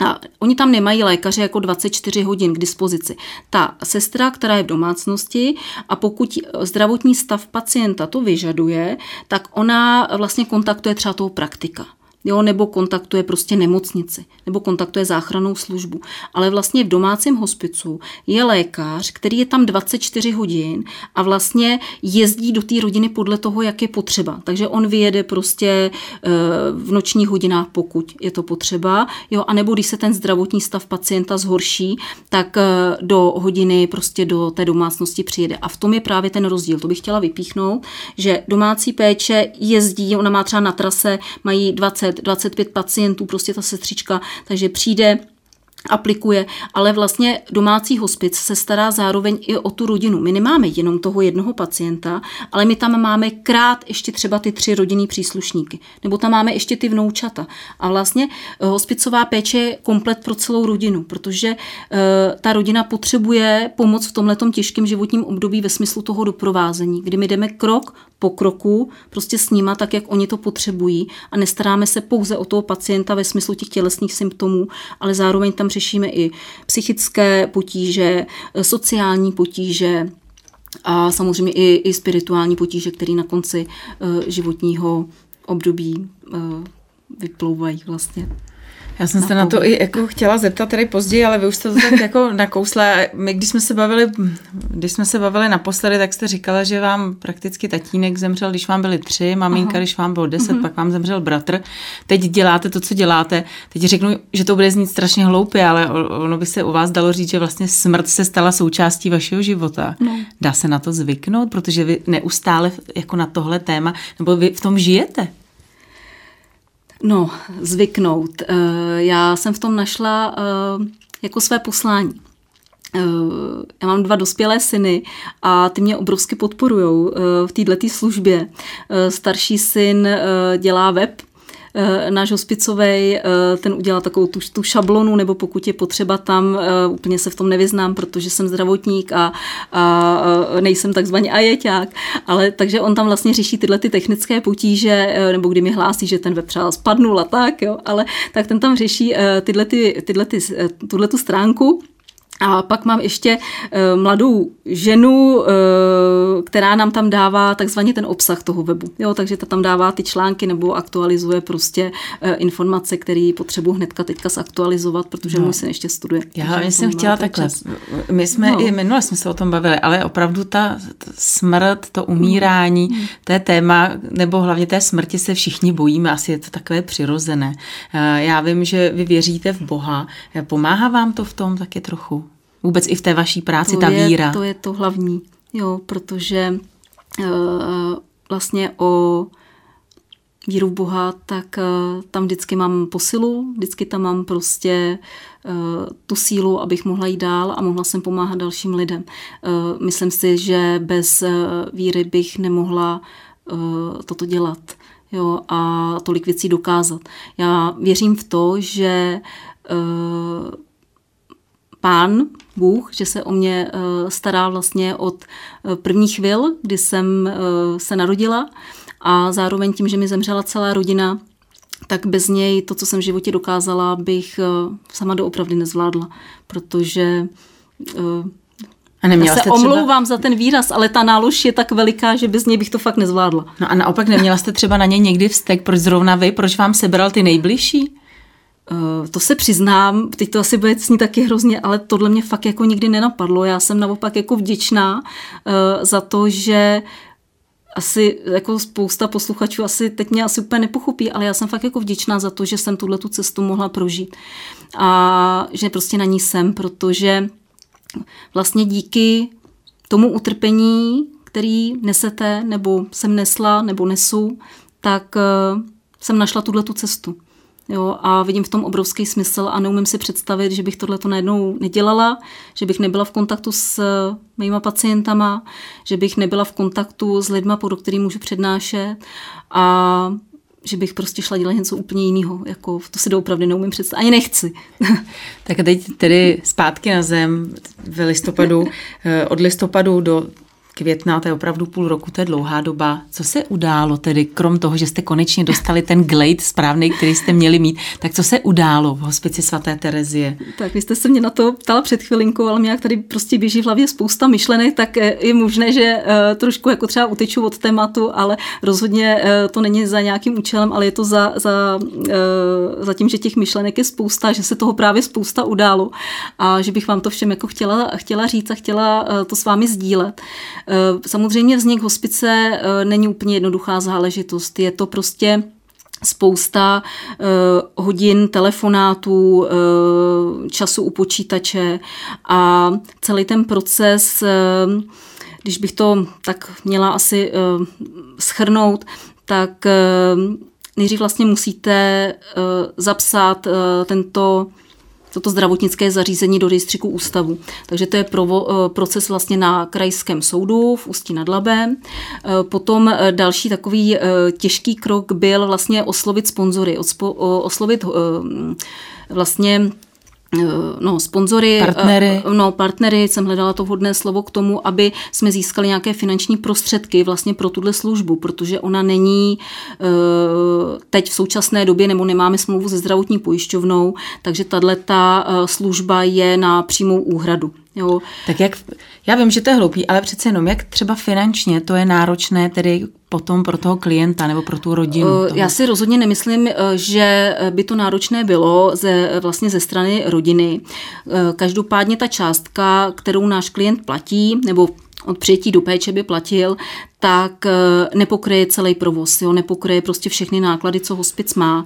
A 0.00 0.20
oni 0.38 0.54
tam 0.54 0.72
nemají 0.72 1.04
lékaře 1.04 1.42
jako 1.42 1.60
24 1.60 2.22
hodin 2.22 2.54
k 2.54 2.58
dispozici. 2.58 3.16
Ta 3.50 3.76
sestra, 3.84 4.30
která 4.30 4.56
je 4.56 4.62
v 4.62 4.66
domácnosti 4.66 5.54
a 5.88 5.96
pokud 5.96 6.38
zdravotní 6.60 7.14
stav 7.14 7.46
pacienta 7.46 8.06
to 8.06 8.20
vyžaduje, 8.20 8.96
tak 9.28 9.48
ona 9.52 10.08
vlastně 10.16 10.44
kontaktuje 10.44 10.94
třeba 10.94 11.12
toho 11.12 11.28
praktika 11.28 11.86
jo, 12.24 12.42
nebo 12.42 12.66
kontaktuje 12.66 13.22
prostě 13.22 13.56
nemocnici, 13.56 14.24
nebo 14.46 14.60
kontaktuje 14.60 15.04
záchranou 15.04 15.54
službu. 15.54 16.00
Ale 16.34 16.50
vlastně 16.50 16.84
v 16.84 16.88
domácím 16.88 17.36
hospicu 17.36 18.00
je 18.26 18.44
lékař, 18.44 19.10
který 19.10 19.38
je 19.38 19.46
tam 19.46 19.66
24 19.66 20.30
hodin 20.30 20.84
a 21.14 21.22
vlastně 21.22 21.80
jezdí 22.02 22.52
do 22.52 22.62
té 22.62 22.80
rodiny 22.80 23.08
podle 23.08 23.38
toho, 23.38 23.62
jak 23.62 23.82
je 23.82 23.88
potřeba. 23.88 24.40
Takže 24.44 24.68
on 24.68 24.86
vyjede 24.86 25.22
prostě 25.22 25.90
eh, 26.22 26.30
v 26.72 26.92
nočních 26.92 27.28
hodinách, 27.28 27.66
pokud 27.72 28.12
je 28.20 28.30
to 28.30 28.42
potřeba, 28.42 29.06
jo, 29.30 29.44
a 29.46 29.54
nebo 29.54 29.74
když 29.74 29.86
se 29.86 29.96
ten 29.96 30.14
zdravotní 30.14 30.60
stav 30.60 30.86
pacienta 30.86 31.38
zhorší, 31.38 31.96
tak 32.28 32.56
eh, 32.56 32.96
do 33.00 33.34
hodiny 33.36 33.86
prostě 33.86 34.24
do 34.24 34.50
té 34.50 34.64
domácnosti 34.64 35.24
přijede. 35.24 35.56
A 35.56 35.68
v 35.68 35.76
tom 35.76 35.94
je 35.94 36.00
právě 36.00 36.30
ten 36.30 36.44
rozdíl. 36.44 36.80
To 36.80 36.88
bych 36.88 36.98
chtěla 36.98 37.18
vypíchnout, 37.18 37.86
že 38.18 38.42
domácí 38.48 38.92
péče 38.92 39.52
jezdí, 39.58 40.16
ona 40.16 40.30
má 40.30 40.44
třeba 40.44 40.60
na 40.60 40.72
trase, 40.72 41.18
mají 41.44 41.72
20 41.72 42.13
20, 42.22 42.54
25 42.54 42.72
pacientů, 42.72 43.26
prostě 43.26 43.54
ta 43.54 43.62
sestřička, 43.62 44.20
takže 44.44 44.68
přijde 44.68 45.18
aplikuje, 45.90 46.46
ale 46.74 46.92
vlastně 46.92 47.42
domácí 47.50 47.98
hospic 47.98 48.36
se 48.36 48.56
stará 48.56 48.90
zároveň 48.90 49.38
i 49.40 49.56
o 49.56 49.70
tu 49.70 49.86
rodinu. 49.86 50.20
My 50.20 50.32
nemáme 50.32 50.68
jenom 50.68 50.98
toho 50.98 51.20
jednoho 51.20 51.54
pacienta, 51.54 52.22
ale 52.52 52.64
my 52.64 52.76
tam 52.76 53.00
máme 53.00 53.30
krát 53.30 53.84
ještě 53.88 54.12
třeba 54.12 54.38
ty 54.38 54.52
tři 54.52 54.74
rodinný 54.74 55.06
příslušníky, 55.06 55.78
nebo 56.04 56.18
tam 56.18 56.30
máme 56.30 56.52
ještě 56.52 56.76
ty 56.76 56.88
vnoučata. 56.88 57.46
A 57.80 57.88
vlastně 57.88 58.28
eh, 58.60 58.66
hospicová 58.66 59.24
péče 59.24 59.58
je 59.58 59.78
komplet 59.82 60.18
pro 60.24 60.34
celou 60.34 60.66
rodinu, 60.66 61.02
protože 61.02 61.50
uh, 61.50 61.56
ta 62.40 62.52
rodina 62.52 62.84
potřebuje 62.84 63.70
pomoc 63.76 64.06
v 64.06 64.12
tomhletom 64.12 64.52
těžkém 64.52 64.86
životním 64.86 65.24
období 65.24 65.60
ve 65.60 65.68
smyslu 65.68 66.02
toho 66.02 66.24
doprovázení, 66.24 67.02
kdy 67.02 67.16
my 67.16 67.28
jdeme 67.28 67.48
krok 67.48 67.94
po 68.24 68.30
kroku 68.30 68.88
prostě 69.10 69.38
s 69.38 69.50
nima 69.50 69.74
tak, 69.74 69.94
jak 69.94 70.04
oni 70.06 70.26
to 70.26 70.36
potřebují 70.36 71.06
a 71.30 71.36
nestaráme 71.36 71.86
se 71.86 72.00
pouze 72.00 72.36
o 72.36 72.44
toho 72.44 72.62
pacienta 72.62 73.14
ve 73.14 73.24
smyslu 73.24 73.54
těch 73.54 73.68
tělesných 73.68 74.14
symptomů, 74.14 74.68
ale 75.00 75.14
zároveň 75.14 75.52
tam 75.52 75.68
řešíme 75.68 76.08
i 76.08 76.30
psychické 76.66 77.46
potíže, 77.46 78.26
sociální 78.62 79.32
potíže, 79.32 80.08
a 80.84 81.12
samozřejmě 81.12 81.52
i, 81.52 81.74
i 81.84 81.92
spirituální 81.92 82.56
potíže, 82.56 82.90
které 82.90 83.12
na 83.12 83.22
konci 83.22 83.66
uh, 83.66 84.22
životního 84.26 85.04
období 85.46 86.08
uh, 86.32 86.64
vyplouvají 87.18 87.80
vlastně. 87.86 88.28
Já 88.98 89.06
jsem 89.06 89.22
se 89.22 89.34
na 89.34 89.46
to 89.46 89.64
i 89.64 89.78
jako 89.80 90.06
chtěla 90.06 90.38
zeptat 90.38 90.68
tady 90.68 90.86
později, 90.86 91.24
ale 91.24 91.38
vy 91.38 91.46
už 91.46 91.56
jste 91.56 91.68
to 91.68 91.74
tak 91.90 92.00
jako 92.00 92.30
nakousla. 92.36 92.84
My, 93.14 93.34
když 93.34 93.48
jsme 93.48 93.60
se 93.60 93.74
bavili, 93.74 94.06
když 94.70 94.92
jsme 94.92 95.04
se 95.04 95.18
bavili 95.18 95.48
naposledy, 95.48 95.98
tak 95.98 96.12
jste 96.12 96.28
říkala, 96.28 96.64
že 96.64 96.80
vám 96.80 97.14
prakticky 97.14 97.68
tatínek 97.68 98.18
zemřel, 98.18 98.50
když 98.50 98.68
vám 98.68 98.82
byli 98.82 98.98
tři, 98.98 99.36
maminka, 99.36 99.70
Aha. 99.70 99.78
když 99.78 99.96
vám 99.96 100.14
bylo 100.14 100.26
deset, 100.26 100.52
uh-huh. 100.52 100.62
pak 100.62 100.76
vám 100.76 100.90
zemřel 100.90 101.20
bratr. 101.20 101.60
Teď 102.06 102.20
děláte 102.20 102.70
to, 102.70 102.80
co 102.80 102.94
děláte. 102.94 103.44
Teď 103.72 103.82
řeknu, 103.82 104.16
že 104.32 104.44
to 104.44 104.54
bude 104.54 104.70
znít 104.70 104.86
strašně 104.86 105.26
hloupě, 105.26 105.66
ale 105.66 105.90
ono 106.08 106.38
by 106.38 106.46
se 106.46 106.62
u 106.62 106.72
vás 106.72 106.90
dalo 106.90 107.12
říct, 107.12 107.30
že 107.30 107.38
vlastně 107.38 107.68
smrt 107.68 108.08
se 108.08 108.24
stala 108.24 108.52
součástí 108.52 109.10
vašeho 109.10 109.42
života. 109.42 109.96
No. 110.00 110.18
Dá 110.40 110.52
se 110.52 110.68
na 110.68 110.78
to 110.78 110.92
zvyknout, 110.92 111.50
protože 111.50 111.84
vy 111.84 112.02
neustále 112.06 112.72
jako 112.96 113.16
na 113.16 113.26
tohle 113.26 113.58
téma, 113.58 113.94
nebo 114.18 114.36
vy 114.36 114.50
v 114.50 114.60
tom 114.60 114.78
žijete. 114.78 115.28
No, 117.06 117.30
zvyknout. 117.60 118.42
Eh, 118.42 118.54
já 118.96 119.36
jsem 119.36 119.54
v 119.54 119.58
tom 119.58 119.76
našla 119.76 120.34
eh, 120.38 120.86
jako 121.22 121.40
své 121.40 121.58
poslání. 121.58 122.20
Eh, 122.94 123.00
já 123.82 123.88
mám 123.88 124.02
dva 124.02 124.16
dospělé 124.16 124.60
syny 124.60 125.02
a 125.42 125.68
ty 125.68 125.80
mě 125.80 125.96
obrovsky 125.96 126.36
podporují 126.36 127.10
v 127.46 127.52
této 127.52 127.88
službě. 127.88 128.48
Starší 129.08 129.58
syn 129.58 130.08
dělá 130.58 130.90
web, 130.90 131.22
náš 132.10 132.30
hospicový, 132.30 132.84
eh, 132.84 133.22
ten 133.60 133.72
udělá 133.72 134.00
takovou 134.00 134.26
tu, 134.26 134.40
tu 134.52 134.62
šablonu, 134.62 135.16
nebo 135.16 135.34
pokud 135.34 135.66
je 135.66 135.72
potřeba 135.72 136.18
tam, 136.18 136.58
eh, 136.60 136.86
úplně 136.86 137.18
se 137.18 137.30
v 137.30 137.34
tom 137.34 137.48
nevyznám, 137.48 137.94
protože 137.94 138.30
jsem 138.30 138.48
zdravotník 138.48 139.12
a, 139.12 139.32
a 139.72 140.22
nejsem 140.60 140.92
takzvaný 140.92 141.30
ajeťák, 141.30 141.88
ale 142.26 142.50
takže 142.50 142.80
on 142.80 142.94
tam 142.94 143.06
vlastně 143.06 143.34
řeší 143.34 143.58
tyhle 143.58 143.78
ty 143.78 143.90
technické 143.90 144.40
potíže, 144.40 145.14
nebo 145.32 145.48
kdy 145.48 145.60
mi 145.60 145.70
hlásí, 145.70 146.06
že 146.06 146.18
ten 146.18 146.34
web 146.34 146.46
třeba 146.46 146.72
spadnul 146.72 147.20
a 147.20 147.24
tak, 147.24 147.62
jo, 147.62 147.78
ale 147.84 148.04
tak 148.32 148.46
ten 148.46 148.60
tam 148.60 148.76
řeší 148.76 149.14
tyhle, 149.40 149.64
ty, 149.64 150.02
tyhle 150.06 150.24
ty, 150.24 150.38
tuhle 150.90 151.08
tu 151.08 151.18
stránku 151.18 151.82
a 152.40 152.62
pak 152.62 152.84
mám 152.84 153.00
ještě 153.00 153.38
uh, 153.38 154.02
mladou 154.02 154.50
ženu, 154.64 155.36
uh, 155.36 155.44
která 156.44 156.76
nám 156.76 156.90
tam 156.90 157.10
dává 157.10 157.54
takzvaně 157.54 157.94
ten 157.94 158.06
obsah 158.06 158.42
toho 158.42 158.62
webu. 158.62 158.86
Jo, 158.98 159.14
takže 159.14 159.36
ta 159.36 159.46
tam 159.46 159.62
dává 159.62 159.92
ty 159.92 160.02
články 160.02 160.46
nebo 160.46 160.76
aktualizuje 160.76 161.40
prostě 161.40 161.92
uh, 162.22 162.30
informace, 162.38 162.96
které 162.96 163.30
potřebuji 163.36 163.72
hnedka 163.72 164.04
teďka 164.04 164.28
zaktualizovat, 164.28 165.06
protože 165.06 165.38
no. 165.38 165.44
můj 165.44 165.54
syn 165.54 165.68
ještě 165.68 165.88
studuje. 165.88 166.22
Já 166.36 166.62
jsem 166.62 166.90
chtěla 166.90 167.16
takhle. 167.16 167.44
Čas. 167.44 167.64
My 168.10 168.26
jsme 168.26 168.50
no. 168.50 168.60
i 168.60 168.70
minule 168.70 169.02
jsme 169.02 169.16
se 169.16 169.28
o 169.28 169.34
tom 169.34 169.50
bavili, 169.50 169.80
ale 169.80 170.04
opravdu 170.04 170.44
ta 170.44 170.78
smrt, 171.18 171.90
to 171.92 172.04
umírání, 172.04 172.88
mm. 172.92 173.06
to 173.24 173.32
je 173.32 173.40
téma, 173.40 173.90
nebo 174.10 174.40
hlavně 174.40 174.66
té 174.66 174.80
smrti 174.80 175.18
se 175.18 175.34
všichni 175.34 175.72
bojíme, 175.72 176.10
asi 176.10 176.32
je 176.32 176.38
to 176.38 176.50
takové 176.50 176.82
přirozené. 176.82 177.54
Já 178.16 178.40
vím, 178.40 178.64
že 178.64 178.90
vy 178.94 179.04
věříte 179.04 179.52
v 179.52 179.60
Boha. 179.62 180.06
Pomáhá 180.46 180.88
vám 180.88 181.12
to 181.12 181.24
v 181.24 181.32
tom 181.32 181.56
taky 181.56 181.80
trochu? 181.80 182.23
Vůbec 182.64 182.86
i 182.88 182.94
v 182.94 183.00
té 183.00 183.14
vaší 183.14 183.42
práci, 183.42 183.72
to 183.72 183.80
ta 183.80 183.88
je, 183.88 184.08
víra. 184.08 184.32
To 184.32 184.42
je 184.42 184.54
to 184.54 184.72
hlavní, 184.72 185.22
jo, 185.52 185.80
protože 185.86 186.60
uh, 187.20 187.26
vlastně 188.30 188.70
o 188.76 189.26
víru 190.48 190.68
v 190.68 190.72
Boha, 190.72 191.14
tak 191.26 191.58
uh, 191.58 192.02
tam 192.10 192.24
vždycky 192.24 192.56
mám 192.56 192.86
posilu, 192.86 193.52
vždycky 193.56 193.86
tam 193.86 194.02
mám 194.02 194.24
prostě 194.24 194.98
uh, 195.44 195.52
tu 196.06 196.16
sílu, 196.16 196.60
abych 196.60 196.84
mohla 196.84 197.06
jít 197.06 197.16
dál 197.16 197.54
a 197.56 197.62
mohla 197.62 197.84
jsem 197.84 198.00
pomáhat 198.00 198.38
dalším 198.38 198.74
lidem. 198.74 199.04
Uh, 199.46 199.82
myslím 199.82 200.10
si, 200.10 200.38
že 200.38 200.80
bez 200.84 201.24
víry 201.72 202.04
bych 202.04 202.38
nemohla 202.38 203.00
toto 204.04 204.26
dělat 204.26 204.58
jo, 205.12 205.40
a 205.48 205.96
tolik 206.02 206.26
věcí 206.26 206.48
dokázat. 206.48 207.00
Já 207.38 207.70
věřím 207.80 208.16
v 208.16 208.24
to, 208.24 208.54
že 208.58 209.20
pán, 211.84 212.26
Bůh, 212.56 212.88
že 212.92 213.06
se 213.06 213.24
o 213.24 213.32
mě 213.32 213.70
eh, 213.72 214.10
stará 214.10 214.48
vlastně 214.48 214.96
od 214.96 215.24
eh, 215.24 215.76
prvních 215.76 216.16
chvil, 216.16 216.54
kdy 216.62 216.78
jsem 216.78 217.26
eh, 217.26 217.34
se 217.78 217.96
narodila 217.96 218.50
a 219.00 219.32
zároveň 219.32 219.72
tím, 219.72 219.88
že 219.88 219.96
mi 219.96 220.08
zemřela 220.08 220.42
celá 220.42 220.72
rodina, 220.72 221.18
tak 221.86 222.06
bez 222.06 222.28
něj 222.28 222.62
to, 222.62 222.74
co 222.74 222.86
jsem 222.86 222.98
v 222.98 223.02
životě 223.02 223.32
dokázala, 223.32 223.96
bych 223.96 224.40
sama 224.92 225.14
doopravdy 225.14 225.54
nezvládla, 225.54 226.08
protože 226.46 227.26
a 229.02 229.08
neměla 229.08 229.36
Já 229.36 229.42
se 229.42 229.50
omlouvám 229.50 230.06
za 230.06 230.16
ten 230.16 230.34
výraz, 230.34 230.70
ale 230.70 230.88
ta 230.88 231.02
nálož 231.02 231.44
je 231.44 231.52
tak 231.52 231.72
veliká, 231.72 232.16
že 232.16 232.28
bez 232.28 232.46
něj 232.46 232.56
bych 232.56 232.70
to 232.70 232.78
fakt 232.78 232.96
nezvládla. 232.96 233.46
No 233.60 233.70
a 233.70 233.74
naopak 233.74 234.08
neměla 234.08 234.36
jste 234.36 234.52
třeba 234.52 234.76
na 234.76 234.84
něj 234.86 235.00
někdy 235.00 235.28
vztek, 235.28 235.62
proč 235.62 235.80
zrovna 235.80 236.14
vy, 236.14 236.32
proč 236.32 236.56
vám 236.56 236.74
sebral 236.74 237.10
ty 237.10 237.22
nejbližší? 237.22 237.96
Uh, 238.70 239.06
to 239.06 239.20
se 239.20 239.34
přiznám, 239.34 240.08
teď 240.08 240.30
to 240.30 240.40
asi 240.40 240.56
bude 240.56 240.78
snít 240.78 240.98
taky 240.98 241.22
hrozně, 241.22 241.60
ale 241.60 241.78
tohle 241.78 242.08
mě 242.08 242.22
fakt 242.22 242.46
jako 242.46 242.64
nikdy 242.64 242.88
nenapadlo. 242.88 243.44
Já 243.44 243.60
jsem 243.60 243.80
naopak 243.80 244.16
jako 244.16 244.36
vděčná 244.36 245.02
uh, 245.02 245.84
za 245.84 246.00
to, 246.00 246.28
že 246.28 246.82
asi 247.76 248.20
jako 248.24 248.58
spousta 248.58 249.08
posluchačů 249.08 249.64
asi 249.64 249.90
teď 249.90 250.10
mě 250.10 250.24
asi 250.24 250.40
úplně 250.40 250.60
nepochopí, 250.60 251.12
ale 251.12 251.24
já 251.24 251.34
jsem 251.34 251.48
fakt 251.48 251.64
jako 251.64 251.80
vděčná 251.80 252.18
za 252.18 252.30
to, 252.30 252.44
že 252.44 252.58
jsem 252.58 252.76
tuhle 252.76 252.98
tu 252.98 253.08
cestu 253.08 253.42
mohla 253.42 253.68
prožít 253.68 254.16
a 254.78 255.48
že 255.52 255.70
prostě 255.70 255.98
na 255.98 256.04
ní 256.04 256.20
jsem, 256.20 256.54
protože 256.54 257.28
vlastně 258.34 258.64
díky 258.64 259.28
tomu 259.88 260.12
utrpení, 260.12 261.06
který 261.24 261.72
nesete, 261.82 262.44
nebo 262.44 262.86
jsem 262.92 263.14
nesla, 263.14 263.62
nebo 263.62 263.86
nesu, 263.86 264.38
tak 264.80 265.16
uh, 265.16 265.62
jsem 266.00 266.18
našla 266.18 266.42
tuhle 266.42 266.62
tu 266.62 266.72
cestu. 266.72 267.16
Jo, 267.68 267.96
a 268.00 268.22
vidím 268.22 268.44
v 268.44 268.48
tom 268.48 268.64
obrovský 268.64 269.06
smysl 269.06 269.48
a 269.52 269.60
neumím 269.60 269.86
si 269.86 269.98
představit, 269.98 270.52
že 270.52 270.62
bych 270.62 270.76
tohle 270.76 270.98
najednou 271.06 271.58
nedělala, 271.60 272.18
že 272.54 272.66
bych 272.66 272.78
nebyla 272.78 273.04
v 273.04 273.10
kontaktu 273.10 273.52
s 273.52 273.78
eh, 273.78 274.16
mýma 274.38 274.60
pacientama, 274.60 275.44
že 275.84 275.96
bych 275.96 276.16
nebyla 276.16 276.44
v 276.44 276.52
kontaktu 276.52 277.22
s 277.22 277.28
lidma, 277.28 277.56
po 277.56 277.76
kterým 277.76 278.02
můžu 278.02 278.18
přednášet 278.18 278.96
a 279.50 280.14
že 280.64 280.76
bych 280.76 280.94
prostě 280.94 281.22
šla 281.22 281.38
dělat 281.38 281.52
něco 281.52 281.76
úplně 281.76 282.06
jiného. 282.06 282.40
Jako, 282.46 282.80
to 282.90 282.98
si 282.98 283.10
doopravdy 283.10 283.46
neumím 283.46 283.70
představit. 283.70 284.00
Ani 284.00 284.10
nechci. 284.10 284.52
tak 285.44 285.60
a 285.60 285.62
teď 285.62 285.86
tedy 285.96 286.40
zpátky 286.44 286.90
na 286.90 287.02
zem 287.02 287.54
v 287.84 288.06
listopadu, 288.06 288.64
eh, 289.04 289.26
od 289.26 289.40
listopadu 289.40 290.00
do 290.00 290.26
května, 290.74 291.20
to 291.20 291.28
je 291.28 291.34
opravdu 291.34 291.66
půl 291.66 291.88
roku, 291.88 292.10
to 292.10 292.20
je 292.20 292.24
dlouhá 292.24 292.60
doba. 292.60 293.02
Co 293.10 293.24
se 293.24 293.44
událo 293.44 293.96
tedy, 293.96 294.24
krom 294.24 294.58
toho, 294.58 294.76
že 294.76 294.86
jste 294.86 295.02
konečně 295.02 295.44
dostali 295.44 295.82
ten 295.82 296.04
glade 296.04 296.40
správný, 296.40 296.90
který 296.90 297.14
jste 297.14 297.32
měli 297.32 297.58
mít, 297.58 297.78
tak 297.98 298.12
co 298.12 298.22
se 298.22 298.40
událo 298.40 298.94
v 298.94 299.00
hospici 299.00 299.42
svaté 299.42 299.76
Terezie? 299.76 300.38
Tak 300.58 300.74
vy 300.74 300.82
jste 300.82 300.94
se 300.94 301.08
mě 301.08 301.20
na 301.20 301.30
to 301.30 301.52
ptala 301.52 301.82
před 301.82 302.02
chvilinkou, 302.02 302.46
ale 302.46 302.60
mě 302.60 302.70
jak 302.70 302.80
tady 302.80 302.96
prostě 302.96 303.38
běží 303.38 303.62
v 303.62 303.64
hlavě 303.64 303.88
spousta 303.88 304.26
myšlenek, 304.26 304.74
tak 304.74 304.96
eh, 304.96 305.16
je 305.20 305.34
možné, 305.34 305.72
že 305.72 305.96
uh, 305.96 306.38
trošku 306.38 306.70
jako 306.70 306.86
třeba 306.86 307.06
uteču 307.06 307.44
od 307.46 307.58
tématu, 307.58 308.10
ale 308.14 308.36
rozhodně 308.62 309.20
uh, 309.22 309.50
to 309.50 309.60
není 309.60 309.86
za 309.86 310.00
nějakým 310.00 310.38
účelem, 310.38 310.72
ale 310.72 310.84
je 310.84 310.92
to 310.92 311.04
za, 311.04 311.32
za, 311.36 311.78
za 312.78 312.94
tím, 312.94 313.08
že 313.08 313.18
těch 313.18 313.36
myšlenek 313.36 313.78
je 313.78 313.84
spousta, 313.84 314.32
že 314.32 314.42
se 314.42 314.54
toho 314.54 314.72
právě 314.72 315.02
spousta 315.02 315.44
událo 315.44 315.90
a 316.38 316.60
že 316.60 316.72
bych 316.72 316.88
vám 316.88 317.00
to 317.00 317.10
všem 317.10 317.30
jako 317.30 317.46
chtěla, 317.46 317.90
chtěla 317.96 318.26
říct 318.26 318.50
a 318.50 318.54
chtěla 318.54 319.08
to 319.26 319.36
s 319.36 319.44
vámi 319.44 319.68
sdílet. 319.68 320.20
Eh, 320.68 321.00
samozřejmě 321.06 321.56
vznik 321.56 321.82
hospice 321.82 322.50
eh, 322.52 322.84
není 322.84 323.08
úplně 323.08 323.36
jednoduchá 323.36 323.80
záležitost. 323.80 324.58
Je 324.58 324.70
to 324.70 324.86
prostě 324.86 325.42
spousta 326.04 326.82
uh, 327.18 327.86
hodin 327.86 328.28
telefonátů, 328.28 329.46
času 330.50 330.82
u 330.82 330.90
počítače 330.90 331.80
a 332.28 332.70
celý 333.00 333.24
ten 333.24 333.44
proces, 333.44 334.24
když 335.42 335.58
bych 335.58 335.72
to 335.72 336.06
tak 336.24 336.52
měla 336.64 336.88
asi 336.88 337.32
uh, 337.32 337.66
schrnout, 338.18 338.84
tak 339.24 339.50
uh, 339.66 340.34
nejdřív 340.76 340.98
vlastně 340.98 341.26
musíte 341.26 342.14
uh, 342.14 342.42
zapsat 342.76 343.46
uh, 343.46 343.52
tento 343.84 344.46
toto 345.14 345.30
zdravotnické 345.30 345.90
zařízení 345.90 346.38
do 346.38 346.48
rejstříku 346.48 346.88
ústavu. 346.88 347.38
Takže 347.66 347.86
to 347.86 347.96
je 347.96 348.04
provo, 348.04 348.48
proces 348.68 349.08
vlastně 349.08 349.36
na 349.36 349.66
krajském 349.66 350.22
soudu 350.22 350.76
v 350.76 350.86
Ústí 350.86 351.14
nad 351.14 351.28
Labem. 351.28 351.76
Potom 352.42 352.94
další 353.10 353.48
takový 353.48 353.96
těžký 354.38 354.74
krok 354.74 355.12
byl 355.12 355.46
vlastně 355.46 355.82
oslovit 355.82 356.26
sponzory, 356.26 356.78
oslovit 357.42 357.84
vlastně 359.10 359.70
no, 360.80 361.00
sponzory, 361.00 361.62
partnery. 361.64 362.22
No, 362.32 362.52
partnery, 362.52 363.08
jsem 363.08 363.24
hledala 363.24 363.52
to 363.52 363.64
vhodné 363.64 363.94
slovo 363.94 364.22
k 364.22 364.30
tomu, 364.30 364.66
aby 364.66 364.92
jsme 365.12 365.32
získali 365.32 365.68
nějaké 365.68 365.92
finanční 365.92 366.36
prostředky 366.36 367.04
vlastně 367.04 367.34
pro 367.34 367.50
tuhle 367.50 367.72
službu, 367.72 368.16
protože 368.16 368.60
ona 368.60 368.82
není 368.82 369.38
teď 370.90 371.10
v 371.10 371.14
současné 371.14 371.64
době, 371.64 371.88
nebo 371.88 372.04
nemáme 372.04 372.38
smlouvu 372.38 372.68
se 372.68 372.78
zdravotní 372.78 373.18
pojišťovnou, 373.18 373.94
takže 374.22 374.44
tahle 374.44 374.76
ta 374.76 375.26
služba 375.46 376.02
je 376.02 376.36
na 376.36 376.62
přímou 376.62 377.02
úhradu. 377.02 377.50
Jo. 377.76 378.00
Tak 378.26 378.40
jak, 378.40 378.56
já 379.06 379.14
vím, 379.14 379.30
že 379.30 379.40
to 379.40 379.50
je 379.50 379.56
hloupý, 379.56 379.86
ale 379.86 380.00
přece 380.00 380.28
jenom, 380.28 380.48
jak 380.48 380.64
třeba 380.64 380.94
finančně 380.94 381.60
to 381.60 381.74
je 381.74 381.84
náročné 381.84 382.50
tedy 382.50 382.86
potom 383.08 383.42
pro 383.42 383.58
toho 383.58 383.76
klienta 383.76 384.26
nebo 384.26 384.42
pro 384.42 384.58
tu 384.58 384.74
rodinu? 384.74 385.06
Eh, 385.06 385.28
toho? 385.28 385.38
Já 385.38 385.48
si 385.48 385.66
rozhodně 385.66 385.98
nemyslím, 385.98 386.48
eh, 386.48 386.54
že 386.74 387.36
by 387.50 387.64
to 387.64 387.76
náročné 387.76 388.24
bylo 388.24 388.76
ze, 388.76 389.20
vlastně 389.20 389.50
ze 389.50 389.60
strany 389.60 390.04
rodiny. 390.06 390.60
Eh, 391.10 391.32
každopádně 391.36 391.96
ta 391.96 392.06
částka, 392.06 392.92
kterou 392.96 393.26
náš 393.26 393.50
klient 393.50 393.86
platí, 393.86 394.40
nebo 394.44 394.68
od 395.04 395.18
přijetí 395.18 395.50
do 395.50 395.60
péče 395.60 395.92
by 395.92 396.02
platil, 396.02 396.56
tak 397.00 397.46
nepokryje 397.94 398.46
celý 398.46 398.74
provoz, 398.74 399.22
jo, 399.22 399.32
nepokryje 399.32 399.82
prostě 399.82 400.10
všechny 400.10 400.40
náklady, 400.40 400.80
co 400.80 400.94
hospic 400.94 401.34
má. 401.34 401.64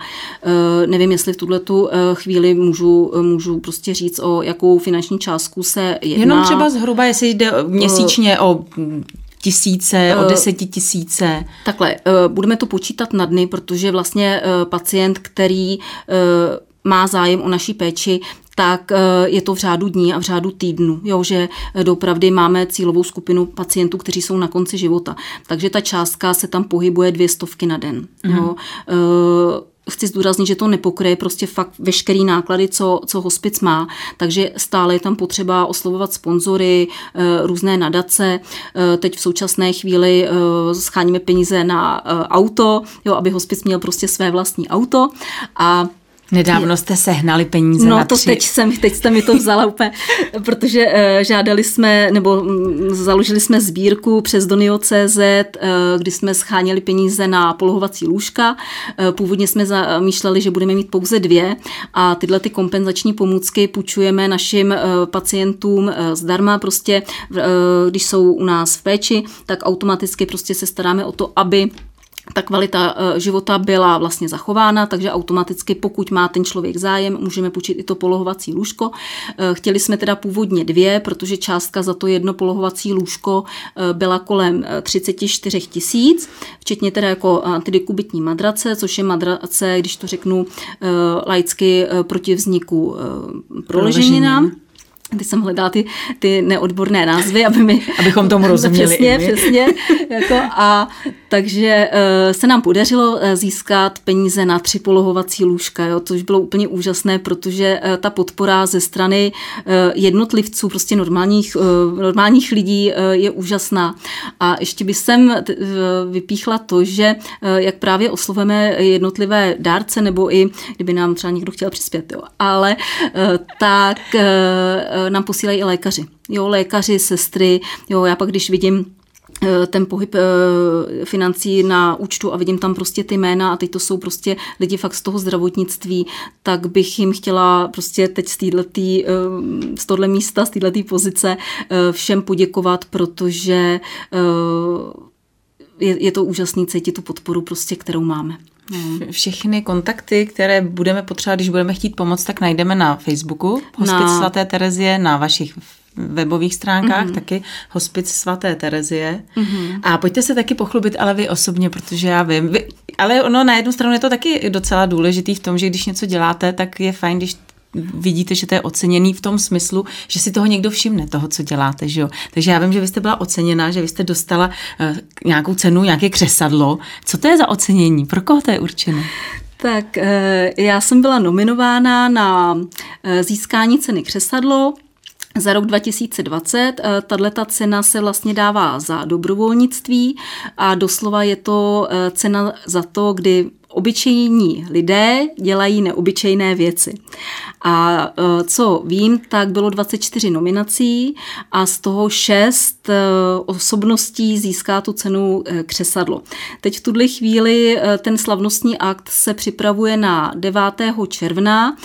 Nevím, 0.86 1.12
jestli 1.12 1.32
v 1.32 1.36
tuhle 1.36 1.60
tu 1.60 1.88
chvíli 2.14 2.54
můžu, 2.54 3.12
můžu 3.22 3.60
prostě 3.60 3.94
říct, 3.94 4.18
o 4.18 4.42
jakou 4.42 4.78
finanční 4.78 5.18
částku 5.18 5.62
se 5.62 5.98
jedná. 6.02 6.20
Jenom 6.20 6.44
třeba 6.44 6.70
zhruba, 6.70 7.04
jestli 7.04 7.28
jde 7.28 7.52
měsíčně 7.66 8.40
o 8.40 8.64
tisíce, 9.42 10.16
o 10.24 10.28
desetitisíce? 10.28 11.44
Takhle, 11.64 11.96
budeme 12.28 12.56
to 12.56 12.66
počítat 12.66 13.12
na 13.12 13.24
dny, 13.26 13.46
protože 13.46 13.90
vlastně 13.90 14.42
pacient, 14.64 15.18
který 15.18 15.78
má 16.84 17.06
zájem 17.06 17.42
o 17.42 17.48
naší 17.48 17.74
péči, 17.74 18.20
tak 18.58 18.92
je 19.24 19.42
to 19.42 19.54
v 19.54 19.58
řádu 19.58 19.88
dní 19.88 20.14
a 20.14 20.18
v 20.18 20.22
řádu 20.22 20.50
týdnu, 20.50 21.00
jo, 21.04 21.24
že 21.24 21.48
dopravdy 21.82 22.30
máme 22.30 22.66
cílovou 22.66 23.04
skupinu 23.04 23.46
pacientů, 23.46 23.98
kteří 23.98 24.22
jsou 24.22 24.36
na 24.36 24.48
konci 24.48 24.78
života. 24.78 25.16
Takže 25.46 25.70
ta 25.70 25.80
částka 25.80 26.34
se 26.34 26.48
tam 26.48 26.64
pohybuje 26.64 27.12
dvě 27.12 27.28
stovky 27.28 27.66
na 27.66 27.76
den. 27.76 28.06
Mm. 28.26 28.36
Jo 28.36 28.54
chci 29.90 30.06
zdůraznit, 30.06 30.46
že 30.46 30.54
to 30.54 30.68
nepokryje 30.68 31.16
prostě 31.16 31.46
fakt 31.46 31.72
veškerý 31.78 32.24
náklady, 32.24 32.68
co, 32.68 33.00
co 33.06 33.20
hospic 33.20 33.60
má, 33.60 33.88
takže 34.16 34.50
stále 34.56 34.94
je 34.94 35.00
tam 35.00 35.16
potřeba 35.16 35.66
oslovovat 35.66 36.12
sponzory, 36.12 36.88
eh, 37.14 37.46
různé 37.46 37.76
nadace. 37.76 38.40
Eh, 38.74 38.96
teď 38.96 39.16
v 39.16 39.20
současné 39.20 39.72
chvíli 39.72 40.28
eh, 40.28 40.74
scháníme 40.74 41.20
peníze 41.20 41.64
na 41.64 42.02
auto, 42.30 42.82
jo, 43.04 43.14
aby 43.14 43.30
hospic 43.30 43.64
měl 43.64 43.78
prostě 43.78 44.08
své 44.08 44.30
vlastní 44.30 44.68
auto 44.68 45.08
a 45.56 45.88
Nedávno 46.32 46.76
jste 46.76 46.96
sehnali 46.96 47.44
peníze 47.44 47.88
no, 47.88 47.96
na 47.96 48.04
to 48.04 48.16
teď 48.18 48.42
jsem, 48.42 48.76
teď 48.76 48.94
jste 48.94 49.10
mi 49.10 49.22
to 49.22 49.34
vzala 49.34 49.66
úplně, 49.66 49.92
protože 50.44 50.86
uh, 50.86 50.92
žádali 51.20 51.64
jsme, 51.64 52.10
nebo 52.12 52.40
um, 52.40 52.94
založili 52.94 53.40
jsme 53.40 53.60
sbírku 53.60 54.20
přes 54.20 54.46
Donio.cz, 54.46 55.16
uh, 55.16 55.62
kdy 55.98 56.10
jsme 56.10 56.34
scháněli 56.34 56.80
peníze 56.80 57.28
na 57.28 57.52
polohovací 57.52 58.06
lůžka. 58.06 58.56
Uh, 59.00 59.10
původně 59.14 59.46
jsme 59.46 59.66
zamýšleli, 59.66 60.40
že 60.40 60.50
budeme 60.50 60.74
mít 60.74 60.90
pouze 60.90 61.20
dvě 61.20 61.56
a 61.94 62.14
tyhle 62.14 62.40
ty 62.40 62.50
kompenzační 62.50 63.12
pomůcky 63.12 63.68
půjčujeme 63.68 64.28
našim 64.28 64.70
uh, 64.70 64.76
pacientům 65.06 65.84
uh, 65.84 65.92
zdarma, 66.14 66.58
prostě 66.58 67.02
uh, 67.30 67.38
když 67.90 68.04
jsou 68.04 68.32
u 68.32 68.44
nás 68.44 68.76
v 68.76 68.82
péči, 68.82 69.22
tak 69.46 69.58
automaticky 69.62 70.26
prostě 70.26 70.54
se 70.54 70.66
staráme 70.66 71.04
o 71.04 71.12
to, 71.12 71.32
aby 71.36 71.70
ta 72.32 72.42
kvalita 72.42 72.94
eh, 72.96 73.20
života 73.20 73.58
byla 73.58 73.98
vlastně 73.98 74.28
zachována, 74.28 74.86
takže 74.86 75.12
automaticky, 75.12 75.74
pokud 75.74 76.10
má 76.10 76.28
ten 76.28 76.44
člověk 76.44 76.76
zájem, 76.76 77.18
můžeme 77.20 77.50
půjčit 77.50 77.78
i 77.78 77.82
to 77.82 77.94
polohovací 77.94 78.54
lůžko. 78.54 78.90
Eh, 79.38 79.54
chtěli 79.54 79.80
jsme 79.80 79.96
teda 79.96 80.16
původně 80.16 80.64
dvě, 80.64 81.00
protože 81.00 81.36
částka 81.36 81.82
za 81.82 81.94
to 81.94 82.06
jedno 82.06 82.34
polohovací 82.34 82.92
lůžko 82.92 83.44
eh, 83.76 83.92
byla 83.92 84.18
kolem 84.18 84.64
34 84.82 85.60
tisíc, 85.60 86.30
včetně 86.60 86.90
teda 86.90 87.08
jako 87.08 87.42
antidekubitní 87.42 88.20
madrace, 88.20 88.76
což 88.76 88.98
je 88.98 89.04
madrace, 89.04 89.76
když 89.78 89.96
to 89.96 90.06
řeknu 90.06 90.46
laicky, 91.26 91.86
proti 92.02 92.34
vzniku 92.34 92.96
proleženinám. 93.66 94.52
Teď 95.16 95.26
jsem 95.26 95.40
hledala 95.42 95.70
ty, 95.70 95.84
ty 96.18 96.42
neodborné 96.42 97.06
názvy, 97.06 97.46
aby 97.46 97.58
mi... 97.58 97.82
Abychom 97.98 98.28
tomu 98.28 98.46
rozuměli. 98.48 98.86
Přesně, 98.86 99.18
přesně. 99.18 99.66
Jako 100.10 100.34
a 100.50 100.88
takže 101.28 101.90
uh, 101.92 102.32
se 102.32 102.46
nám 102.46 102.62
podařilo 102.62 103.12
uh, 103.12 103.20
získat 103.34 103.98
peníze 103.98 104.44
na 104.44 104.58
tři 104.58 104.78
polohovací 104.78 105.44
lůžka, 105.44 105.84
jo, 105.84 106.00
což 106.00 106.22
bylo 106.22 106.40
úplně 106.40 106.68
úžasné, 106.68 107.18
protože 107.18 107.80
uh, 107.84 107.96
ta 107.96 108.10
podpora 108.10 108.66
ze 108.66 108.80
strany 108.80 109.32
jednotlivců, 109.94 110.68
prostě 110.68 110.96
normálních, 110.96 111.56
normálních 112.00 112.52
lidí 112.52 112.92
je 113.10 113.30
úžasná. 113.30 113.94
A 114.40 114.56
ještě 114.60 114.84
bych 114.84 114.96
sem 114.96 115.34
vypíchla 116.10 116.58
to, 116.58 116.84
že 116.84 117.14
jak 117.56 117.74
právě 117.74 118.10
osloveme 118.10 118.74
jednotlivé 118.78 119.54
dárce, 119.58 120.00
nebo 120.02 120.34
i 120.34 120.50
kdyby 120.76 120.92
nám 120.92 121.14
třeba 121.14 121.30
někdo 121.30 121.52
chtěl 121.52 121.70
přispět, 121.70 122.12
jo, 122.12 122.22
ale 122.38 122.76
tak 123.60 123.98
nám 125.08 125.24
posílají 125.24 125.58
i 125.58 125.64
lékaři. 125.64 126.04
Jo, 126.28 126.48
lékaři, 126.48 126.98
sestry, 126.98 127.60
jo, 127.88 128.04
já 128.04 128.16
pak 128.16 128.28
když 128.28 128.50
vidím 128.50 128.94
eh, 129.42 129.66
ten 129.66 129.86
pohyb 129.86 130.14
eh, 130.14 131.04
financí 131.04 131.62
na 131.62 131.96
účtu 131.96 132.32
a 132.32 132.36
vidím 132.36 132.58
tam 132.58 132.74
prostě 132.74 133.04
ty 133.04 133.16
jména 133.16 133.52
a 133.52 133.56
teď 133.56 133.70
to 133.70 133.78
jsou 133.78 133.98
prostě 133.98 134.36
lidi 134.60 134.76
fakt 134.76 134.94
z 134.94 135.02
toho 135.02 135.18
zdravotnictví, 135.18 136.06
tak 136.42 136.66
bych 136.66 136.98
jim 136.98 137.12
chtěla 137.12 137.68
prostě 137.68 138.08
teď 138.08 138.28
z 138.28 138.38
eh, 138.44 139.04
z 139.78 139.86
tohle 139.86 140.08
místa, 140.08 140.44
z 140.44 140.50
této 140.50 140.82
pozice 140.88 141.36
všem 141.92 142.22
poděkovat, 142.22 142.84
protože 142.84 143.80
je, 145.80 146.04
je 146.04 146.12
to 146.12 146.24
úžasný 146.24 146.66
cítit 146.66 146.92
tu 146.92 147.02
podporu 147.02 147.42
prostě, 147.42 147.76
kterou 147.76 148.00
máme. 148.00 148.38
Všechny 149.10 149.62
kontakty, 149.62 150.26
které 150.26 150.60
budeme 150.60 151.02
potřebovat, 151.02 151.36
když 151.36 151.48
budeme 151.48 151.74
chtít 151.74 151.96
pomoct, 151.96 152.24
tak 152.24 152.40
najdeme 152.40 152.74
na 152.74 152.96
Facebooku 152.96 153.62
Hospic 153.76 154.00
na... 154.00 154.18
svaté 154.18 154.44
Terezie, 154.44 154.98
na 154.98 155.16
vašich 155.16 155.58
webových 155.96 156.54
stránkách, 156.54 157.06
mm-hmm. 157.06 157.14
taky 157.14 157.42
Hospic 157.70 158.10
svaté 158.10 158.54
Terezie. 158.54 159.22
Mm-hmm. 159.36 159.80
A 159.82 159.98
pojďte 159.98 160.22
se 160.22 160.34
taky 160.34 160.54
pochlubit, 160.54 160.96
ale 160.98 161.14
vy 161.14 161.28
osobně, 161.28 161.70
protože 161.70 162.08
já 162.08 162.22
vím, 162.22 162.48
vy, 162.48 162.68
ale 162.98 163.22
ono 163.22 163.44
na 163.44 163.56
jednu 163.56 163.72
stranu 163.72 163.92
je 163.92 163.98
to 163.98 164.10
taky 164.10 164.50
docela 164.50 164.86
důležitý 164.86 165.34
v 165.34 165.40
tom, 165.40 165.58
že 165.58 165.68
když 165.68 165.86
něco 165.86 166.06
děláte, 166.06 166.52
tak 166.52 166.80
je 166.80 166.92
fajn, 166.92 167.18
když 167.18 167.36
vidíte, 167.74 168.34
že 168.34 168.46
to 168.46 168.54
je 168.54 168.60
oceněný 168.60 169.14
v 169.14 169.20
tom 169.20 169.38
smyslu, 169.38 169.84
že 170.08 170.20
si 170.20 170.30
toho 170.30 170.46
někdo 170.46 170.70
všimne, 170.70 171.08
toho, 171.08 171.28
co 171.28 171.42
děláte. 171.42 171.88
Že 171.88 172.00
jo? 172.00 172.08
Takže 172.34 172.50
já 172.50 172.58
vím, 172.58 172.72
že 172.72 172.80
vy 172.80 172.88
jste 172.88 173.00
byla 173.00 173.20
oceněná, 173.20 173.70
že 173.70 173.80
vy 173.80 173.88
jste 173.88 174.04
dostala 174.04 174.50
uh, 174.80 174.96
nějakou 175.24 175.54
cenu, 175.54 175.84
nějaké 175.84 176.10
křesadlo. 176.10 176.78
Co 177.04 177.18
to 177.18 177.28
je 177.28 177.36
za 177.36 177.48
ocenění? 177.48 178.06
Pro 178.06 178.20
koho 178.20 178.40
to 178.40 178.50
je 178.50 178.60
určené? 178.60 179.04
Tak 179.56 179.98
eh, 179.98 180.52
já 180.58 180.80
jsem 180.80 181.02
byla 181.02 181.18
nominována 181.18 182.08
na 182.08 182.58
eh, 183.02 183.24
získání 183.24 183.78
ceny 183.78 184.02
křesadlo 184.02 184.74
za 185.36 185.52
rok 185.52 185.66
2020 185.66 186.72
tato 187.06 187.44
cena 187.44 187.82
se 187.82 188.00
vlastně 188.00 188.34
dává 188.34 188.80
za 188.80 189.04
dobrovolnictví 189.04 190.16
a 190.56 190.74
doslova 190.74 191.22
je 191.22 191.36
to 191.36 191.88
cena 192.12 192.52
za 192.66 192.82
to, 192.82 193.12
kdy 193.12 193.50
obyčejní 193.78 194.66
lidé 194.70 195.26
dělají 195.40 195.82
neobyčejné 195.82 196.54
věci. 196.54 196.94
A 197.64 198.06
e, 198.16 198.44
co 198.44 198.82
vím, 198.86 199.20
tak 199.28 199.50
bylo 199.50 199.70
24 199.70 200.30
nominací 200.30 201.14
a 201.52 201.66
z 201.66 201.78
toho 201.78 202.10
6 202.10 202.88
e, 202.88 202.94
osobností 203.46 204.38
získá 204.38 204.80
tu 204.80 204.92
cenu 204.92 205.42
e, 205.46 205.62
křesadlo. 205.62 206.22
Teď 206.60 206.78
v 206.78 206.80
tuhle 206.80 207.08
chvíli 207.08 207.78
ten 207.98 208.18
slavnostní 208.18 208.78
akt 208.78 209.08
se 209.08 209.34
připravuje 209.34 209.96
na 209.96 210.32
9. 210.34 210.62
června. 211.08 211.76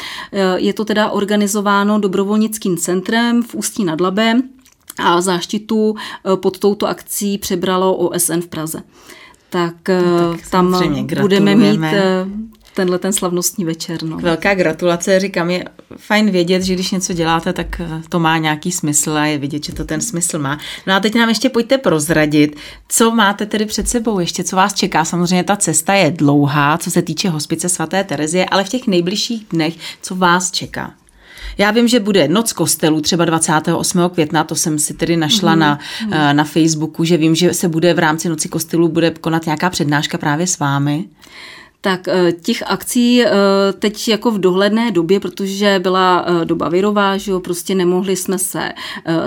Je 0.55 0.73
to 0.73 0.85
teda 0.85 1.09
organizováno 1.09 1.99
dobrovolnickým 1.99 2.77
centrem 2.77 3.43
v 3.43 3.55
Ústí 3.55 3.83
nad 3.83 4.01
Labem 4.01 4.43
a 4.97 5.21
záštitu 5.21 5.95
pod 6.35 6.59
touto 6.59 6.87
akcí 6.87 7.37
přebralo 7.37 7.95
OSN 7.95 8.39
v 8.39 8.47
Praze 8.47 8.83
tak, 9.53 9.89
no, 9.89 10.33
tak 10.33 10.49
tam 10.49 10.75
budeme 11.21 11.55
mít 11.55 11.83
eh, 11.83 12.25
tenhle 12.73 12.99
ten 12.99 13.13
slavnostní 13.13 13.65
večer. 13.65 14.03
No. 14.03 14.17
Velká 14.17 14.55
gratulace, 14.55 15.19
říkám, 15.19 15.49
je 15.49 15.65
fajn 15.97 16.31
vědět, 16.31 16.63
že 16.63 16.73
když 16.73 16.91
něco 16.91 17.13
děláte, 17.13 17.53
tak 17.53 17.79
eh, 17.79 18.01
to 18.09 18.19
má 18.19 18.37
nějaký 18.37 18.71
smysl 18.71 19.11
a 19.11 19.25
je 19.25 19.37
vidět, 19.37 19.65
že 19.65 19.73
to 19.73 19.85
ten 19.85 20.01
smysl 20.01 20.39
má. 20.39 20.59
No 20.87 20.93
a 20.93 20.99
teď 20.99 21.15
nám 21.15 21.29
ještě 21.29 21.49
pojďte 21.49 21.77
prozradit, 21.77 22.55
co 22.89 23.11
máte 23.11 23.45
tedy 23.45 23.65
před 23.65 23.89
sebou 23.89 24.19
ještě, 24.19 24.43
co 24.43 24.55
vás 24.55 24.73
čeká. 24.73 25.05
Samozřejmě 25.05 25.43
ta 25.43 25.55
cesta 25.55 25.93
je 25.93 26.11
dlouhá, 26.11 26.77
co 26.77 26.91
se 26.91 27.01
týče 27.01 27.29
hospice 27.29 27.69
svaté 27.69 28.03
Terezie, 28.03 28.45
ale 28.45 28.63
v 28.63 28.69
těch 28.69 28.87
nejbližších 28.87 29.45
dnech, 29.49 29.73
co 30.01 30.15
vás 30.15 30.51
čeká? 30.51 30.93
Já 31.57 31.71
vím, 31.71 31.87
že 31.87 31.99
bude 31.99 32.27
noc 32.27 32.53
kostelů, 32.53 33.01
třeba 33.01 33.25
28. 33.25 34.09
května, 34.13 34.43
to 34.43 34.55
jsem 34.55 34.79
si 34.79 34.93
tedy 34.93 35.17
našla 35.17 35.55
mm-hmm. 35.55 35.59
na, 35.59 35.79
mhm. 36.01 36.35
na 36.35 36.43
Facebooku, 36.43 37.03
že 37.03 37.17
vím, 37.17 37.35
že 37.35 37.53
se 37.53 37.67
bude 37.67 37.93
v 37.93 37.99
rámci 37.99 38.29
noci 38.29 38.49
kostelů 38.49 38.87
bude 38.87 39.11
konat 39.11 39.45
nějaká 39.45 39.69
přednáška 39.69 40.17
právě 40.17 40.47
s 40.47 40.59
vámi. 40.59 41.05
Tak 41.83 42.07
eh, 42.07 42.31
těch 42.31 42.63
akcí 42.67 43.23
eh, 43.23 43.29
teď 43.79 44.07
jako 44.07 44.31
v 44.31 44.39
dohledné 44.39 44.91
době, 44.91 45.19
protože 45.19 45.79
byla 45.83 46.25
eh, 46.27 46.45
doba 46.45 46.69
virová, 46.69 47.17
že 47.17 47.31
jo, 47.31 47.39
prostě 47.39 47.75
nemohli 47.75 48.15
jsme 48.15 48.37
se 48.37 48.71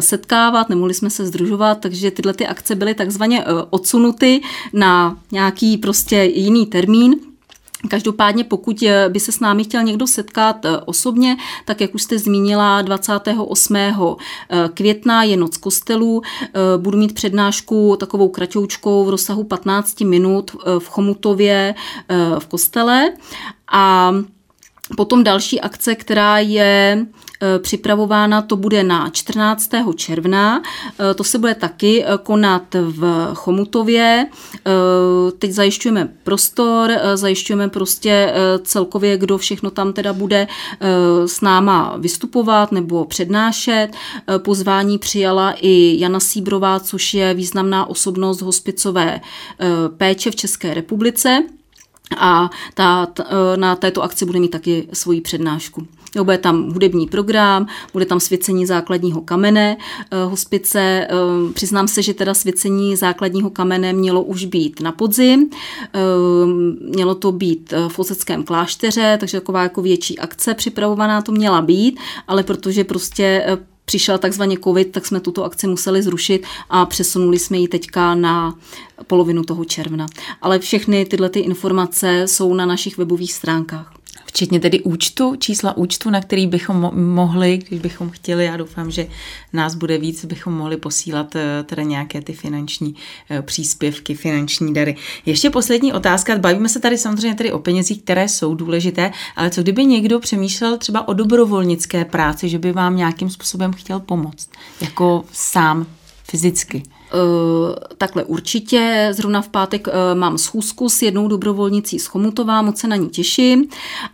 setkávat, 0.00 0.68
nemohli 0.68 0.94
jsme 0.94 1.10
se 1.10 1.26
združovat, 1.26 1.78
takže 1.80 2.10
tyhle 2.10 2.34
ty 2.34 2.46
akce 2.46 2.74
byly 2.74 2.94
takzvaně 2.94 3.44
odsunuty 3.70 4.40
na 4.72 5.18
nějaký 5.32 5.78
prostě 5.78 6.16
jiný 6.16 6.66
termín. 6.66 7.16
Každopádně, 7.88 8.44
pokud 8.44 8.82
eh, 8.82 9.08
by 9.08 9.20
se 9.20 9.32
s 9.32 9.40
námi 9.40 9.64
chtěl 9.64 9.82
někdo 9.82 10.06
setkat 10.06 10.64
eh, 10.64 10.78
osobně, 10.78 11.36
tak 11.64 11.80
jak 11.80 11.94
už 11.94 12.02
jste 12.02 12.18
zmínila, 12.18 12.82
28. 12.82 13.76
Eh, 13.76 13.96
května 14.74 15.22
je 15.22 15.36
noc 15.36 15.56
kostelů. 15.56 16.22
Budu 16.76 16.98
mít 16.98 17.14
přednášku 17.14 17.96
takovou 18.00 18.28
kratoučkou 18.28 19.04
v 19.04 19.10
rozsahu 19.10 19.44
15 19.44 20.00
minut 20.00 20.50
v 20.78 20.88
Chomutově 20.88 21.74
v 22.38 22.46
kostele. 22.46 23.12
A 23.72 24.12
Potom 24.96 25.24
další 25.24 25.60
akce, 25.60 25.94
která 25.94 26.38
je 26.38 27.06
připravována, 27.58 28.42
to 28.42 28.56
bude 28.56 28.82
na 28.82 29.10
14. 29.10 29.70
června. 29.96 30.62
E, 31.10 31.14
to 31.14 31.24
se 31.24 31.38
bude 31.38 31.54
taky 31.54 32.04
e, 32.04 32.18
konat 32.22 32.74
v 32.74 33.30
Chomutově. 33.34 34.26
Teď 35.38 35.50
zajišťujeme 35.50 36.08
prostor, 36.22 36.90
zajišťujeme 37.14 37.68
prostě 37.68 38.34
celkově, 38.62 39.16
kdo 39.16 39.38
všechno 39.38 39.70
tam 39.70 39.92
teda 39.92 40.12
bude 40.12 40.46
s 41.26 41.40
náma 41.40 41.96
vystupovat 41.98 42.72
nebo 42.72 43.04
přednášet. 43.04 43.88
Pozvání 44.38 44.98
přijala 44.98 45.54
i 45.60 45.96
Jana 46.00 46.20
Síbrová, 46.20 46.80
což 46.80 47.14
je 47.14 47.34
významná 47.34 47.86
osobnost 47.86 48.42
hospicové 48.42 49.20
péče 49.96 50.30
v 50.30 50.36
České 50.36 50.74
republice 50.74 51.42
a 52.18 52.50
ta, 52.74 53.06
na 53.56 53.76
této 53.76 54.02
akci 54.02 54.24
bude 54.24 54.40
mít 54.40 54.50
taky 54.50 54.88
svoji 54.92 55.20
přednášku. 55.20 55.86
Jo, 56.14 56.24
bude 56.24 56.38
tam 56.38 56.72
hudební 56.72 57.06
program, 57.06 57.66
bude 57.92 58.06
tam 58.06 58.20
svěcení 58.20 58.66
základního 58.66 59.20
kamene 59.20 59.76
e, 60.10 60.24
hospice. 60.24 60.80
E, 60.80 61.08
přiznám 61.52 61.88
se, 61.88 62.02
že 62.02 62.14
teda 62.14 62.34
svěcení 62.34 62.96
základního 62.96 63.50
kamene 63.50 63.92
mělo 63.92 64.22
už 64.22 64.44
být 64.44 64.80
na 64.80 64.92
podzim. 64.92 65.50
E, 65.50 65.98
mělo 66.90 67.14
to 67.14 67.32
být 67.32 67.74
v 67.88 67.98
Oseckém 67.98 68.44
klášteře, 68.44 69.16
takže 69.20 69.40
taková 69.40 69.62
jako 69.62 69.82
větší 69.82 70.18
akce 70.18 70.54
připravovaná 70.54 71.22
to 71.22 71.32
měla 71.32 71.62
být, 71.62 72.00
ale 72.28 72.42
protože 72.42 72.84
prostě 72.84 73.58
přišel 73.84 74.18
takzvaně 74.18 74.56
covid, 74.64 74.92
tak 74.92 75.06
jsme 75.06 75.20
tuto 75.20 75.44
akci 75.44 75.66
museli 75.66 76.02
zrušit 76.02 76.46
a 76.70 76.86
přesunuli 76.86 77.38
jsme 77.38 77.58
ji 77.58 77.68
teďka 77.68 78.14
na 78.14 78.54
polovinu 79.06 79.44
toho 79.44 79.64
června. 79.64 80.06
Ale 80.42 80.58
všechny 80.58 81.04
tyhle 81.04 81.28
ty 81.28 81.40
informace 81.40 82.22
jsou 82.26 82.54
na 82.54 82.66
našich 82.66 82.98
webových 82.98 83.32
stránkách 83.32 83.95
včetně 84.36 84.60
tedy 84.60 84.80
účtu, 84.80 85.36
čísla 85.36 85.76
účtu, 85.76 86.10
na 86.10 86.20
který 86.20 86.46
bychom 86.46 86.82
mo- 86.82 87.14
mohli, 87.14 87.58
když 87.68 87.80
bychom 87.80 88.10
chtěli, 88.10 88.44
já 88.44 88.56
doufám, 88.56 88.90
že 88.90 89.06
nás 89.52 89.74
bude 89.74 89.98
víc, 89.98 90.24
bychom 90.24 90.52
mohli 90.52 90.76
posílat 90.76 91.36
eh, 91.36 91.62
teda 91.62 91.82
nějaké 91.82 92.20
ty 92.20 92.32
finanční 92.32 92.94
eh, 93.30 93.42
příspěvky, 93.42 94.14
finanční 94.14 94.74
dary. 94.74 94.96
Ještě 95.26 95.50
poslední 95.50 95.92
otázka, 95.92 96.38
bavíme 96.38 96.68
se 96.68 96.80
tady 96.80 96.98
samozřejmě 96.98 97.34
tedy 97.34 97.52
o 97.52 97.58
penězích, 97.58 98.02
které 98.02 98.28
jsou 98.28 98.54
důležité, 98.54 99.12
ale 99.36 99.50
co 99.50 99.62
kdyby 99.62 99.84
někdo 99.84 100.20
přemýšlel 100.20 100.78
třeba 100.78 101.08
o 101.08 101.12
dobrovolnické 101.12 102.04
práci, 102.04 102.48
že 102.48 102.58
by 102.58 102.72
vám 102.72 102.96
nějakým 102.96 103.30
způsobem 103.30 103.72
chtěl 103.72 104.00
pomoct, 104.00 104.50
jako 104.80 105.24
sám 105.32 105.86
fyzicky? 106.24 106.82
Eh, 107.12 107.94
takhle 107.98 108.24
určitě, 108.24 109.08
zrovna 109.12 109.42
v 109.42 109.48
pátek 109.48 109.88
eh, 109.88 110.14
mám 110.14 110.38
schůzku 110.38 110.88
s 110.88 111.02
jednou 111.02 111.28
dobrovolnicí 111.28 111.98
z 111.98 112.06
Chomutová, 112.06 112.62
moc 112.62 112.78
se 112.78 112.88
na 112.88 112.96
ní 112.96 113.08
těším 113.08 113.68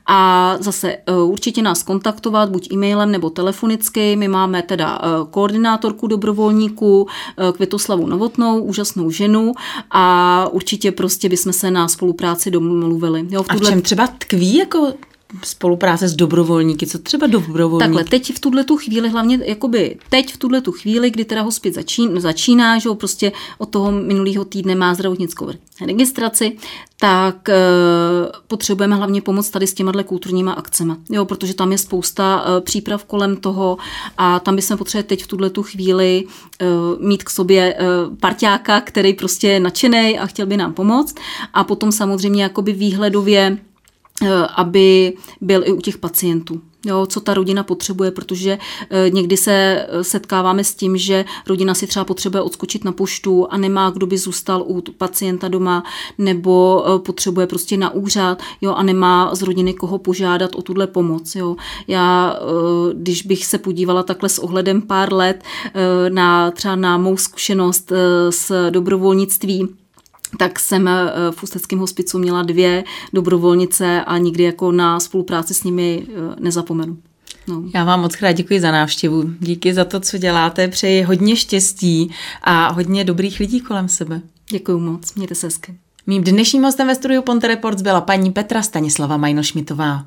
a 0.06 0.56
zase 0.60 0.92
eh, 0.92 1.12
určitě 1.12 1.62
nás 1.62 1.82
kontaktovat 1.82 2.48
buď 2.50 2.72
e-mailem 2.72 3.10
nebo 3.10 3.30
telefonicky. 3.30 4.16
My 4.16 4.28
máme 4.28 4.62
teda 4.62 5.00
koordinátorku 5.30 6.06
dobrovolníků 6.06 7.06
Květoslavu 7.52 8.06
Novotnou, 8.06 8.62
úžasnou 8.62 9.10
ženu 9.10 9.52
a 9.90 10.46
určitě 10.52 10.92
prostě 10.92 11.28
bychom 11.28 11.52
se 11.52 11.70
na 11.70 11.88
spolupráci 11.88 12.50
domluvili. 12.50 13.26
Jo, 13.30 13.42
v 13.42 13.48
tuhle... 13.48 13.68
A 13.68 13.70
v 13.70 13.72
čem 13.72 13.82
třeba 13.82 14.06
tkví 14.06 14.56
jako 14.56 14.92
spolupráce 15.44 16.08
s 16.08 16.14
dobrovolníky, 16.14 16.86
co 16.86 16.98
třeba 16.98 17.26
dobrovolníky? 17.26 17.84
Takhle, 17.84 18.04
teď 18.04 18.34
v 18.34 18.40
tuhle 18.40 18.64
tu 18.64 18.76
chvíli, 18.76 19.08
hlavně 19.08 19.38
jakoby 19.44 19.96
teď 20.10 20.34
v 20.34 20.36
tuhle 20.36 20.60
tu 20.60 20.72
chvíli, 20.72 21.10
kdy 21.10 21.24
teda 21.24 21.42
hospic 21.42 21.74
začín, 21.74 22.20
začíná, 22.20 22.78
že 22.78 22.88
jo, 22.88 22.94
prostě 22.94 23.32
od 23.58 23.68
toho 23.68 23.92
minulého 23.92 24.44
týdne 24.44 24.74
má 24.74 24.94
zdravotnickou 24.94 25.48
registraci, 25.86 26.56
tak 27.00 27.48
e, 27.48 27.54
potřebujeme 28.46 28.96
hlavně 28.96 29.22
pomoc 29.22 29.50
tady 29.50 29.66
s 29.66 29.74
těma 29.74 29.92
kulturníma 30.02 30.52
akcemi, 30.52 30.92
jo, 31.10 31.24
protože 31.24 31.54
tam 31.54 31.72
je 31.72 31.78
spousta 31.78 32.44
e, 32.44 32.60
příprav 32.60 33.04
kolem 33.04 33.36
toho 33.36 33.78
a 34.18 34.40
tam 34.40 34.56
bychom 34.56 34.78
potřebovali 34.78 35.08
teď 35.08 35.24
v 35.24 35.26
tuhle 35.26 35.50
tu 35.50 35.62
chvíli 35.62 36.24
e, 36.60 36.66
mít 37.06 37.24
k 37.24 37.30
sobě 37.30 37.74
e, 37.74 37.76
parťáka, 38.20 38.80
který 38.80 39.14
prostě 39.14 39.48
je 39.48 39.60
nadšený 39.60 40.18
a 40.18 40.26
chtěl 40.26 40.46
by 40.46 40.56
nám 40.56 40.72
pomoct 40.72 41.14
a 41.54 41.64
potom 41.64 41.92
samozřejmě 41.92 42.42
jakoby 42.42 42.72
výhledově 42.72 43.58
aby 44.56 45.12
byl 45.40 45.62
i 45.66 45.72
u 45.72 45.80
těch 45.80 45.98
pacientů. 45.98 46.60
Jo, 46.86 47.06
co 47.06 47.20
ta 47.20 47.34
rodina 47.34 47.62
potřebuje, 47.62 48.10
protože 48.10 48.58
e, 48.90 49.10
někdy 49.10 49.36
se 49.36 49.52
eh, 49.52 50.04
setkáváme 50.04 50.64
s 50.64 50.74
tím, 50.74 50.96
že 50.96 51.24
rodina 51.46 51.74
si 51.74 51.86
třeba 51.86 52.04
potřebuje 52.04 52.42
odskočit 52.42 52.84
na 52.84 52.92
poštu 52.92 53.46
a 53.50 53.58
nemá, 53.58 53.90
kdo 53.90 54.06
by 54.06 54.18
zůstal 54.18 54.64
u 54.66 54.82
pacienta 54.98 55.48
doma, 55.48 55.84
nebo 56.18 56.84
potřebuje 57.06 57.46
prostě 57.46 57.76
na 57.76 57.90
úřad 57.90 58.42
jo, 58.60 58.74
a 58.74 58.82
nemá 58.82 59.34
z 59.34 59.42
rodiny 59.42 59.74
koho 59.74 59.98
požádat 59.98 60.54
o 60.54 60.62
tuhle 60.62 60.86
pomoc. 60.86 61.34
Jo. 61.34 61.56
Já, 61.88 62.36
když 62.92 63.22
bych 63.22 63.46
se 63.46 63.58
podívala 63.58 64.02
takhle 64.02 64.28
s 64.28 64.38
ohledem 64.38 64.82
pár 64.82 65.12
let 65.12 65.44
na 66.08 66.50
třeba 66.50 66.76
na 66.76 66.98
mou 66.98 67.16
zkušenost 67.16 67.92
s 68.30 68.70
dobrovolnictvím, 68.70 69.68
tak 70.38 70.60
jsem 70.60 70.88
eh, 70.88 71.12
v 71.30 71.42
Ústeckém 71.42 71.78
hospicu 71.78 72.18
měla 72.18 72.42
dvě 72.42 72.84
dobrovolnice 73.12 74.04
a 74.04 74.18
nikdy 74.18 74.42
jako 74.42 74.72
na 74.72 75.00
spolupráci 75.00 75.54
s 75.54 75.64
nimi 75.64 76.06
eh, 76.08 76.36
nezapomenu. 76.40 76.98
No. 77.48 77.62
Já 77.74 77.84
vám 77.84 78.00
moc 78.00 78.16
krát 78.16 78.32
děkuji 78.32 78.60
za 78.60 78.70
návštěvu. 78.70 79.30
Díky 79.40 79.74
za 79.74 79.84
to, 79.84 80.00
co 80.00 80.18
děláte. 80.18 80.68
Přeji 80.68 81.02
hodně 81.02 81.36
štěstí 81.36 82.10
a 82.42 82.72
hodně 82.72 83.04
dobrých 83.04 83.40
lidí 83.40 83.60
kolem 83.60 83.88
sebe. 83.88 84.20
Děkuji 84.50 84.78
moc. 84.78 85.14
Mějte 85.14 85.34
se 85.34 85.46
hezky. 85.46 85.74
Mým 86.06 86.24
dnešním 86.24 86.62
hostem 86.62 86.86
ve 86.86 86.94
studiu 86.94 87.22
Ponte 87.22 87.48
Reports 87.48 87.82
byla 87.82 88.00
paní 88.00 88.32
Petra 88.32 88.62
Stanislava 88.62 89.16
Majnošmitová. 89.16 90.04